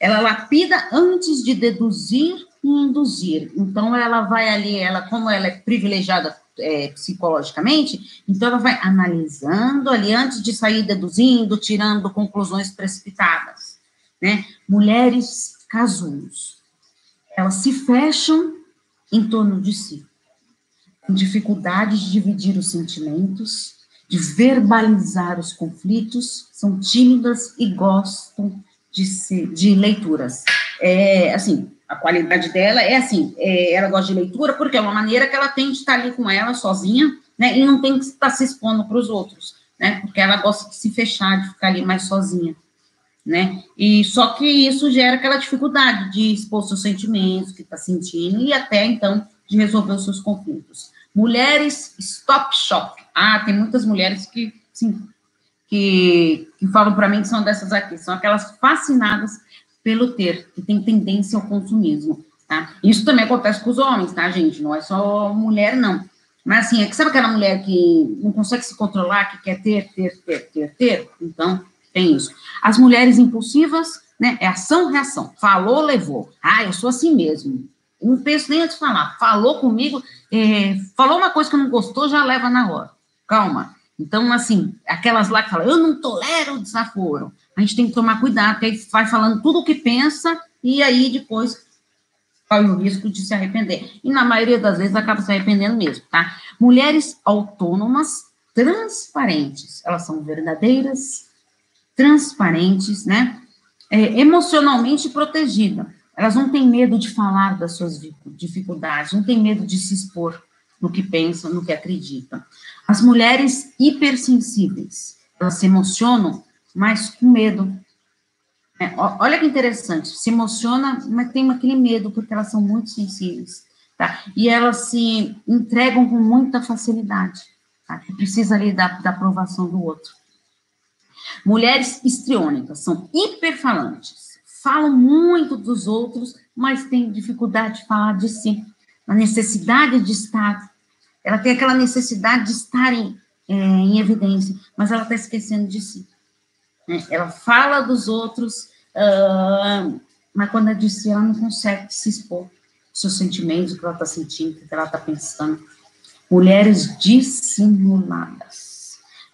Ela 0.00 0.20
lapida 0.20 0.88
antes 0.92 1.42
de 1.44 1.54
deduzir 1.54 2.36
e 2.62 2.68
induzir. 2.68 3.52
Então, 3.56 3.94
ela 3.94 4.22
vai 4.22 4.48
ali, 4.48 4.76
ela, 4.76 5.02
como 5.02 5.30
ela 5.30 5.46
é 5.46 5.58
privilegiada 5.58 6.36
é, 6.58 6.88
psicologicamente, 6.88 8.22
então 8.26 8.48
ela 8.48 8.58
vai 8.58 8.78
analisando 8.82 9.90
ali 9.90 10.12
antes 10.12 10.42
de 10.42 10.52
sair 10.52 10.82
deduzindo, 10.82 11.56
tirando 11.56 12.10
conclusões 12.10 12.70
precipitadas, 12.70 13.78
né? 14.20 14.44
Mulheres 14.68 15.56
casulos, 15.68 16.57
elas 17.38 17.54
se 17.54 17.72
fecham 17.72 18.52
em 19.12 19.28
torno 19.28 19.60
de 19.60 19.72
si, 19.72 20.04
com 21.06 21.14
dificuldade 21.14 21.96
de 21.96 22.10
dividir 22.10 22.58
os 22.58 22.72
sentimentos, 22.72 23.76
de 24.08 24.18
verbalizar 24.18 25.38
os 25.38 25.52
conflitos, 25.52 26.48
são 26.52 26.80
tímidas 26.80 27.54
e 27.56 27.72
gostam 27.72 28.60
de, 28.90 29.46
de 29.54 29.72
leituras. 29.76 30.42
É, 30.80 31.32
assim, 31.32 31.70
a 31.88 31.94
qualidade 31.94 32.52
dela 32.52 32.82
é 32.82 32.96
assim, 32.96 33.32
é, 33.38 33.72
ela 33.72 33.88
gosta 33.88 34.12
de 34.12 34.18
leitura 34.18 34.54
porque 34.54 34.76
é 34.76 34.80
uma 34.80 34.92
maneira 34.92 35.28
que 35.28 35.36
ela 35.36 35.46
tem 35.46 35.70
de 35.70 35.78
estar 35.78 35.94
ali 35.94 36.10
com 36.10 36.28
ela 36.28 36.54
sozinha, 36.54 37.16
né, 37.38 37.56
e 37.56 37.64
não 37.64 37.80
tem 37.80 38.00
que 38.00 38.04
estar 38.04 38.30
se 38.30 38.42
expondo 38.42 38.84
para 38.88 38.98
os 38.98 39.08
outros, 39.08 39.54
né, 39.78 40.00
porque 40.00 40.20
ela 40.20 40.38
gosta 40.38 40.68
de 40.70 40.74
se 40.74 40.90
fechar, 40.90 41.40
de 41.40 41.50
ficar 41.50 41.68
ali 41.68 41.84
mais 41.84 42.02
sozinha, 42.08 42.56
né, 43.28 43.62
e 43.76 44.02
só 44.04 44.28
que 44.28 44.46
isso 44.46 44.90
gera 44.90 45.16
aquela 45.16 45.36
dificuldade 45.36 46.10
de 46.12 46.32
expor 46.32 46.62
seus 46.62 46.80
sentimentos, 46.80 47.52
que 47.52 47.60
está 47.60 47.76
sentindo, 47.76 48.40
e 48.40 48.54
até, 48.54 48.86
então, 48.86 49.28
de 49.46 49.58
resolver 49.58 49.92
os 49.92 50.04
seus 50.04 50.18
conflitos. 50.18 50.90
Mulheres 51.14 51.94
stop 51.98 52.56
shop, 52.56 53.02
ah, 53.14 53.40
tem 53.44 53.54
muitas 53.54 53.84
mulheres 53.84 54.24
que, 54.24 54.54
sim, 54.72 55.06
que, 55.66 56.48
que 56.58 56.66
falam 56.68 56.94
para 56.94 57.06
mim 57.06 57.20
que 57.20 57.28
são 57.28 57.42
dessas 57.44 57.70
aqui, 57.70 57.98
são 57.98 58.14
aquelas 58.14 58.56
fascinadas 58.58 59.32
pelo 59.84 60.12
ter, 60.12 60.50
que 60.54 60.62
tem 60.62 60.82
tendência 60.82 61.36
ao 61.36 61.46
consumismo, 61.46 62.24
tá? 62.48 62.76
Isso 62.82 63.04
também 63.04 63.26
acontece 63.26 63.60
com 63.62 63.68
os 63.68 63.78
homens, 63.78 64.14
tá, 64.14 64.30
gente? 64.30 64.62
Não 64.62 64.74
é 64.74 64.80
só 64.80 65.34
mulher, 65.34 65.76
não. 65.76 66.02
Mas 66.42 66.68
assim, 66.68 66.82
é 66.82 66.86
que 66.86 66.96
sabe 66.96 67.10
aquela 67.10 67.28
mulher 67.28 67.62
que 67.62 68.18
não 68.22 68.32
consegue 68.32 68.64
se 68.64 68.74
controlar, 68.74 69.26
que 69.26 69.42
quer 69.42 69.60
ter, 69.60 69.92
ter, 69.92 70.16
ter, 70.22 70.50
ter, 70.50 70.74
ter? 70.76 71.10
Então, 71.20 71.62
tem 71.98 72.14
isso. 72.14 72.32
As 72.62 72.78
mulheres 72.78 73.18
impulsivas, 73.18 74.00
né? 74.20 74.38
É 74.40 74.46
ação, 74.46 74.90
reação. 74.92 75.32
Falou, 75.40 75.82
levou. 75.82 76.30
Ah, 76.40 76.62
eu 76.62 76.72
sou 76.72 76.88
assim 76.88 77.12
mesmo. 77.12 77.68
Não 78.00 78.18
penso 78.18 78.50
nem 78.50 78.62
antes 78.62 78.74
de 78.74 78.80
falar. 78.80 79.16
Falou 79.18 79.58
comigo, 79.58 80.00
é, 80.32 80.76
falou 80.96 81.18
uma 81.18 81.30
coisa 81.30 81.50
que 81.50 81.56
não 81.56 81.68
gostou, 81.68 82.08
já 82.08 82.24
leva 82.24 82.48
na 82.48 82.70
hora. 82.70 82.90
Calma. 83.26 83.74
Então, 83.98 84.32
assim, 84.32 84.72
aquelas 84.86 85.28
lá 85.28 85.42
que 85.42 85.50
falam, 85.50 85.66
eu 85.66 85.76
não 85.76 86.00
tolero 86.00 86.54
o 86.54 86.62
desaforo. 86.62 87.32
A 87.56 87.60
gente 87.60 87.74
tem 87.74 87.88
que 87.88 87.92
tomar 87.92 88.20
cuidado, 88.20 88.52
porque 88.52 88.66
aí 88.66 88.76
vai 88.92 89.06
falando 89.06 89.42
tudo 89.42 89.58
o 89.58 89.64
que 89.64 89.74
pensa 89.74 90.40
e 90.62 90.80
aí 90.80 91.10
depois 91.10 91.66
corre 92.48 92.68
o 92.68 92.78
risco 92.78 93.10
de 93.10 93.22
se 93.22 93.34
arrepender. 93.34 93.98
E 94.04 94.10
na 94.10 94.24
maioria 94.24 94.58
das 94.58 94.78
vezes 94.78 94.94
acaba 94.94 95.20
se 95.20 95.32
arrependendo 95.32 95.76
mesmo, 95.76 96.04
tá? 96.08 96.36
Mulheres 96.60 97.20
autônomas, 97.24 98.28
transparentes, 98.54 99.84
elas 99.84 100.06
são 100.06 100.22
verdadeiras, 100.22 101.27
transparentes, 101.98 103.04
né? 103.04 103.42
É, 103.90 104.20
emocionalmente 104.20 105.08
protegida. 105.08 105.92
Elas 106.16 106.36
não 106.36 106.48
têm 106.48 106.68
medo 106.68 106.96
de 106.96 107.10
falar 107.10 107.58
das 107.58 107.72
suas 107.72 108.00
dificuldades, 108.24 109.12
não 109.12 109.24
têm 109.24 109.42
medo 109.42 109.66
de 109.66 109.76
se 109.76 109.94
expor 109.94 110.40
no 110.80 110.92
que 110.92 111.02
pensam, 111.02 111.52
no 111.52 111.64
que 111.64 111.72
acreditam. 111.72 112.40
As 112.86 113.02
mulheres 113.02 113.72
hipersensíveis, 113.80 115.16
elas 115.40 115.54
se 115.54 115.66
emocionam, 115.66 116.44
mas 116.72 117.10
com 117.10 117.28
medo, 117.28 117.76
é, 118.78 118.94
olha 118.96 119.40
que 119.40 119.46
interessante, 119.46 120.08
se 120.08 120.30
emociona, 120.30 121.04
mas 121.08 121.32
tem 121.32 121.50
aquele 121.50 121.74
medo, 121.74 122.12
porque 122.12 122.32
elas 122.32 122.48
são 122.48 122.60
muito 122.60 122.90
sensíveis, 122.90 123.64
tá? 123.96 124.22
E 124.36 124.48
elas 124.48 124.90
se 124.90 125.36
entregam 125.48 126.08
com 126.08 126.20
muita 126.20 126.62
facilidade, 126.62 127.40
tá? 127.88 128.00
Precisa 128.16 128.54
ali 128.54 128.72
da, 128.72 128.86
da 129.00 129.10
aprovação 129.10 129.68
do 129.68 129.82
outro. 129.82 130.12
Mulheres 131.44 132.00
histriônicas, 132.04 132.80
são 132.80 133.08
hiperfalantes, 133.12 134.38
falam 134.62 134.96
muito 134.96 135.56
dos 135.56 135.86
outros, 135.86 136.34
mas 136.54 136.84
têm 136.84 137.12
dificuldade 137.12 137.80
de 137.80 137.86
falar 137.86 138.16
de 138.16 138.28
si. 138.28 138.64
A 139.06 139.14
necessidade 139.14 140.00
de 140.00 140.12
estar, 140.12 140.70
ela 141.24 141.38
tem 141.38 141.52
aquela 141.52 141.74
necessidade 141.74 142.46
de 142.46 142.52
estar 142.52 142.92
em, 142.92 143.18
é, 143.48 143.54
em 143.54 143.98
evidência, 143.98 144.54
mas 144.76 144.90
ela 144.90 145.02
está 145.02 145.14
esquecendo 145.14 145.68
de 145.68 145.80
si. 145.80 146.06
Né? 146.86 147.04
Ela 147.10 147.30
fala 147.30 147.80
dos 147.80 148.08
outros, 148.08 148.70
uh, 148.94 150.00
mas 150.34 150.50
quando 150.50 150.70
é 150.70 150.74
de 150.74 150.90
si, 150.90 151.10
ela 151.10 151.22
não 151.22 151.34
consegue 151.34 151.92
se 151.92 152.08
expor 152.08 152.48
seus 152.98 153.16
sentimentos, 153.16 153.74
o 153.74 153.78
que 153.78 153.84
ela 153.84 153.94
está 153.94 154.06
sentindo, 154.06 154.58
o 154.58 154.68
que 154.68 154.74
ela 154.74 154.84
está 154.84 154.98
pensando. 154.98 155.62
Mulheres 156.28 156.98
dissimuladas. 156.98 158.67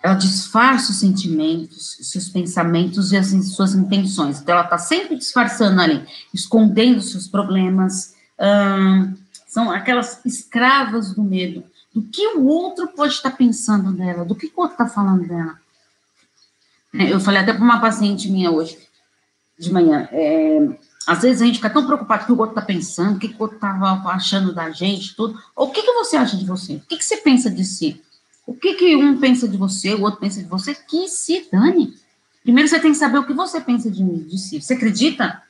Ela 0.05 0.17
disfarça 0.17 0.93
os 0.93 1.01
sentimentos, 1.01 1.97
seus 2.03 2.29
pensamentos 2.29 3.11
e 3.11 3.17
as 3.17 3.29
suas 3.55 3.75
intenções. 3.75 4.39
Então, 4.39 4.55
ela 4.55 4.65
está 4.65 4.77
sempre 4.77 5.17
disfarçando 5.17 5.81
ali, 5.81 6.07
escondendo 6.33 7.01
seus 7.01 7.27
problemas. 7.27 8.15
Uh, 8.39 9.17
são 9.49 9.71
aquelas 9.71 10.23
escravas 10.27 11.15
do 11.15 11.23
medo. 11.23 11.65
Do 11.95 12.03
que 12.03 12.37
o 12.37 12.45
outro 12.45 12.89
pode 12.89 13.15
estar 13.15 13.31
pensando 13.31 13.93
dela, 13.93 14.27
do 14.27 14.35
que 14.35 14.49
o 14.49 14.61
outro 14.61 14.75
está 14.75 14.87
falando 14.87 15.27
dela. 15.27 15.59
É, 16.93 17.11
eu 17.11 17.19
falei 17.19 17.41
até 17.41 17.55
para 17.55 17.65
uma 17.65 17.81
paciente 17.81 18.31
minha 18.31 18.51
hoje, 18.51 18.77
de 19.59 19.73
manhã, 19.73 20.07
é, 20.13 20.69
às 21.07 21.23
vezes 21.23 21.41
a 21.41 21.47
gente 21.47 21.57
fica 21.57 21.71
tão 21.71 21.87
preocupado 21.87 22.27
com 22.27 22.33
o 22.33 22.37
que 22.37 22.41
o 22.41 22.43
outro 22.43 22.59
está 22.59 22.67
pensando, 22.67 23.17
o 23.17 23.19
que 23.19 23.29
o 23.29 23.37
outro 23.39 23.57
estava 23.57 23.91
achando 24.11 24.55
da 24.55 24.71
gente, 24.71 25.17
tudo. 25.17 25.39
O 25.57 25.71
que, 25.71 25.83
que 25.83 25.93
você 25.93 26.17
acha 26.17 26.37
de 26.37 26.45
você? 26.45 26.75
O 26.75 26.81
que, 26.81 26.99
que 26.99 27.05
você 27.05 27.17
pensa 27.17 27.51
de 27.51 27.65
si? 27.65 28.03
O 28.47 28.55
que, 28.55 28.75
que 28.75 28.97
um 28.97 29.19
pensa 29.19 29.49
de 29.49 29.57
você, 29.57 29.95
o 29.95 30.03
outro 30.03 30.21
pensa 30.21 30.43
de 30.43 30.49
você? 30.49 30.75
Que 30.75 31.09
se 31.09 31.49
dane. 31.51 31.97
Primeiro 32.43 32.69
você 32.69 32.79
tem 32.79 32.93
que 32.93 32.99
saber 32.99 33.19
o 33.19 33.27
que 33.27 33.33
você 33.33 33.61
pensa 33.61 33.91
de, 33.91 34.05
de 34.05 34.39
si. 34.39 34.61
Você 34.61 34.75
acredita 34.75 35.43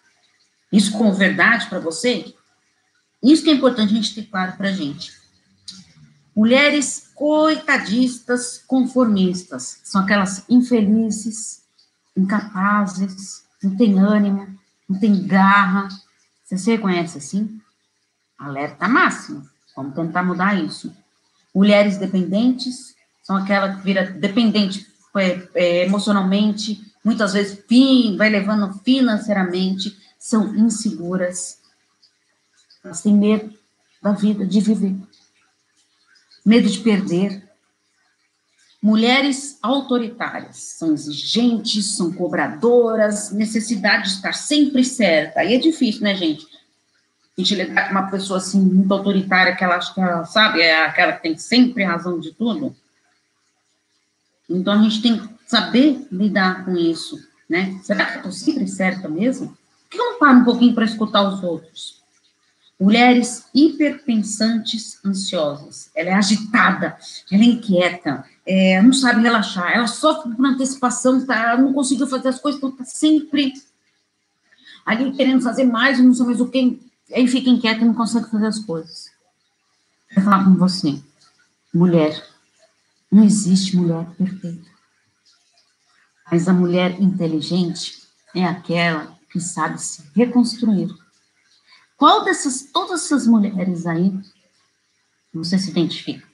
isso 0.72 0.92
como 0.92 1.12
verdade 1.12 1.68
para 1.68 1.80
você? 1.80 2.34
Isso 3.22 3.42
que 3.42 3.50
é 3.50 3.54
importante 3.54 3.92
a 3.92 3.96
gente 3.96 4.14
ter 4.14 4.24
claro 4.24 4.56
para 4.56 4.68
a 4.68 4.72
gente. 4.72 5.12
Mulheres 6.36 7.10
coitadistas, 7.14 8.62
conformistas, 8.66 9.80
são 9.84 10.02
aquelas 10.02 10.44
infelizes, 10.48 11.62
incapazes, 12.16 13.44
não 13.62 13.76
tem 13.76 13.98
ânimo, 13.98 14.58
não 14.88 14.98
tem 14.98 15.26
garra. 15.26 15.88
Você 16.44 16.58
se 16.58 16.70
reconhece 16.70 17.18
assim? 17.18 17.60
Alerta 18.38 18.88
máximo. 18.88 19.48
Vamos 19.76 19.94
tentar 19.94 20.22
mudar 20.22 20.54
isso. 20.54 20.94
Mulheres 21.54 21.98
dependentes, 21.98 22.94
são 23.22 23.36
aquela 23.36 23.76
que 23.76 23.82
vira 23.84 24.04
dependente 24.04 24.86
é, 25.16 25.48
é, 25.54 25.84
emocionalmente, 25.84 26.84
muitas 27.04 27.32
vezes 27.32 27.62
fim, 27.68 28.16
vai 28.16 28.28
levando 28.28 28.72
financeiramente, 28.84 29.96
são 30.18 30.54
inseguras. 30.56 31.58
Elas 32.84 33.00
têm 33.00 33.14
medo 33.14 33.54
da 34.02 34.12
vida, 34.12 34.44
de 34.44 34.60
viver 34.60 34.96
medo 36.44 36.68
de 36.68 36.80
perder. 36.80 37.42
Mulheres 38.82 39.58
autoritárias, 39.62 40.58
são 40.58 40.92
exigentes, 40.92 41.96
são 41.96 42.12
cobradoras, 42.12 43.30
necessidade 43.32 44.04
de 44.04 44.16
estar 44.16 44.34
sempre 44.34 44.84
certa. 44.84 45.40
Aí 45.40 45.54
é 45.54 45.58
difícil, 45.58 46.02
né, 46.02 46.14
gente? 46.14 46.46
A 47.36 47.40
gente 47.40 47.54
lidar 47.54 47.86
com 47.86 47.92
uma 47.92 48.10
pessoa 48.10 48.38
assim, 48.38 48.60
muito 48.60 48.92
autoritária, 48.94 49.56
que 49.56 49.64
ela 49.64 49.76
acha 49.76 49.92
que 49.92 50.00
ela 50.00 50.24
sabe, 50.24 50.60
é 50.60 50.84
aquela 50.84 51.12
que 51.12 51.22
tem 51.22 51.36
sempre 51.36 51.82
razão 51.82 52.20
de 52.20 52.32
tudo. 52.32 52.74
Então 54.48 54.74
a 54.74 54.82
gente 54.82 55.02
tem 55.02 55.18
que 55.18 55.28
saber 55.46 56.06
lidar 56.12 56.64
com 56.64 56.76
isso, 56.76 57.18
né? 57.48 57.78
Será 57.82 58.04
que 58.06 58.12
eu 58.12 58.16
estou 58.18 58.32
sempre 58.32 58.68
certa 58.68 59.08
mesmo? 59.08 59.48
Por 59.48 59.90
que 59.90 60.00
eu 60.00 60.12
não 60.12 60.18
paro 60.18 60.38
um 60.38 60.44
pouquinho 60.44 60.74
para 60.74 60.84
escutar 60.84 61.22
os 61.22 61.42
outros? 61.42 62.02
Mulheres 62.78 63.46
hiperpensantes 63.54 64.98
ansiosas. 65.04 65.90
Ela 65.94 66.10
é 66.10 66.14
agitada, 66.14 66.96
ela 67.30 67.42
é 67.42 67.46
inquieta, 67.46 68.24
é, 68.46 68.82
não 68.82 68.92
sabe 68.92 69.22
relaxar, 69.22 69.72
ela 69.72 69.86
sofre 69.86 70.34
por 70.34 70.44
antecipação, 70.44 71.24
tá, 71.24 71.34
ela 71.34 71.62
não 71.62 71.72
conseguiu 71.72 72.06
fazer 72.06 72.28
as 72.28 72.38
coisas, 72.38 72.58
então 72.58 72.70
está 72.70 72.84
sempre 72.84 73.54
ali 74.84 75.12
querendo 75.12 75.42
fazer 75.42 75.64
mais, 75.64 75.98
não 75.98 76.12
sei 76.12 76.26
mais 76.26 76.40
o 76.40 76.48
que, 76.48 76.78
aí 77.12 77.26
fica 77.26 77.50
inquieta 77.50 77.80
e 77.80 77.84
não 77.84 77.94
consegue 77.94 78.30
fazer 78.30 78.46
as 78.46 78.58
coisas. 78.60 79.10
Vou 80.14 80.24
falar 80.24 80.44
com 80.44 80.54
você, 80.54 81.02
mulher, 81.72 82.24
não 83.10 83.24
existe 83.24 83.76
mulher 83.76 84.06
perfeita. 84.16 84.70
Mas 86.30 86.48
a 86.48 86.52
mulher 86.52 87.00
inteligente 87.00 88.02
é 88.34 88.44
aquela 88.44 89.18
que 89.30 89.40
sabe 89.40 89.80
se 89.80 90.02
reconstruir 90.14 90.88
qual 91.96 92.24
dessas, 92.24 92.70
todas 92.72 93.04
essas 93.04 93.26
mulheres 93.26 93.86
aí, 93.86 94.12
você 95.32 95.58
se 95.58 95.70
identifica? 95.70 96.26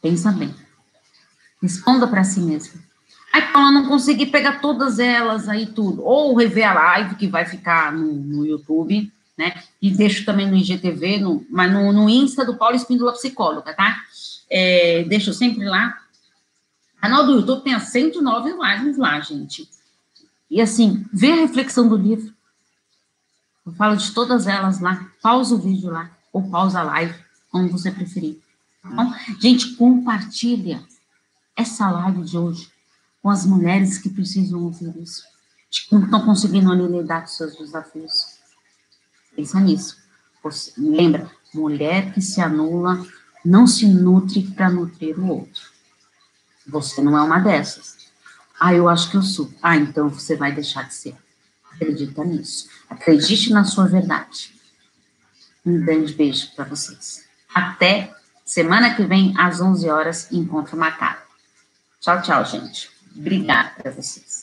Pensa 0.00 0.32
bem. 0.32 0.54
Responda 1.60 2.08
para 2.08 2.24
si 2.24 2.40
mesmo. 2.40 2.82
Ai, 3.32 3.50
Paula, 3.50 3.70
não 3.70 3.88
consegui 3.88 4.26
pegar 4.26 4.60
todas 4.60 4.98
elas 4.98 5.48
aí, 5.48 5.64
tudo. 5.64 6.04
Ou 6.04 6.34
rever 6.34 6.68
a 6.68 6.74
live, 6.74 7.14
que 7.14 7.26
vai 7.26 7.46
ficar 7.46 7.90
no, 7.90 8.12
no 8.12 8.46
YouTube, 8.46 9.10
né? 9.38 9.62
E 9.80 9.90
deixo 9.90 10.26
também 10.26 10.46
no 10.46 10.56
IGTV, 10.56 11.18
no, 11.18 11.46
mas 11.48 11.72
no, 11.72 11.92
no 11.94 12.10
Insta 12.10 12.44
do 12.44 12.58
Paulo 12.58 12.76
Espíndola 12.76 13.12
Psicóloga, 13.12 13.72
tá? 13.72 14.02
É, 14.50 15.04
deixo 15.04 15.32
sempre 15.32 15.64
lá. 15.64 15.98
O 16.98 17.00
canal 17.00 17.24
do 17.24 17.32
YouTube 17.32 17.64
tem 17.64 17.74
as 17.74 17.84
109 17.84 18.50
lives 18.50 18.98
lá, 18.98 19.18
gente. 19.20 19.66
E 20.50 20.60
assim, 20.60 21.06
vê 21.10 21.32
a 21.32 21.36
reflexão 21.36 21.88
do 21.88 21.96
livro. 21.96 22.34
Eu 23.64 23.72
falo 23.72 23.96
de 23.96 24.12
todas 24.12 24.46
elas 24.46 24.78
lá. 24.78 25.08
Pausa 25.22 25.54
o 25.54 25.58
vídeo 25.58 25.90
lá, 25.90 26.10
ou 26.30 26.50
pausa 26.50 26.80
a 26.80 26.82
live, 26.82 27.14
como 27.50 27.70
você 27.70 27.90
preferir. 27.90 28.38
Então, 28.84 29.14
gente, 29.40 29.74
compartilha 29.76 30.82
essa 31.56 31.90
live 31.90 32.24
de 32.24 32.36
hoje 32.36 32.71
com 33.22 33.30
as 33.30 33.46
mulheres 33.46 33.98
que 33.98 34.10
precisam 34.10 34.64
ouvir 34.64 34.92
isso. 35.00 35.22
Que 35.70 35.94
não 35.94 36.04
estão 36.04 36.24
conseguindo 36.26 36.74
lidar 36.74 37.22
com 37.22 37.28
seus 37.28 37.56
desafios. 37.56 38.38
Pensa 39.34 39.60
nisso. 39.60 39.96
Você, 40.42 40.72
lembra, 40.76 41.30
mulher 41.54 42.12
que 42.12 42.20
se 42.20 42.40
anula 42.40 43.06
não 43.44 43.66
se 43.66 43.86
nutre 43.86 44.42
para 44.42 44.70
nutrir 44.70 45.18
o 45.18 45.28
outro. 45.28 45.70
Você 46.66 47.00
não 47.00 47.16
é 47.16 47.22
uma 47.22 47.38
dessas. 47.38 47.96
Ah, 48.58 48.74
eu 48.74 48.88
acho 48.88 49.10
que 49.10 49.16
eu 49.16 49.22
sou. 49.22 49.52
Ah, 49.62 49.76
então 49.76 50.08
você 50.08 50.36
vai 50.36 50.52
deixar 50.52 50.86
de 50.86 50.94
ser. 50.94 51.16
Acredita 51.72 52.24
nisso. 52.24 52.68
Acredite 52.88 53.52
na 53.52 53.64
sua 53.64 53.86
verdade. 53.86 54.52
Um 55.64 55.80
grande 55.84 56.12
beijo 56.14 56.54
para 56.54 56.64
vocês. 56.64 57.24
Até 57.52 58.14
semana 58.44 58.94
que 58.94 59.04
vem, 59.04 59.34
às 59.38 59.60
11 59.60 59.88
horas, 59.88 60.30
encontro 60.30 60.76
marcado. 60.76 61.22
Tchau, 62.00 62.20
tchau, 62.22 62.44
gente. 62.44 62.91
Obrigada 63.16 63.70
para 63.82 63.90
vocês. 63.90 64.41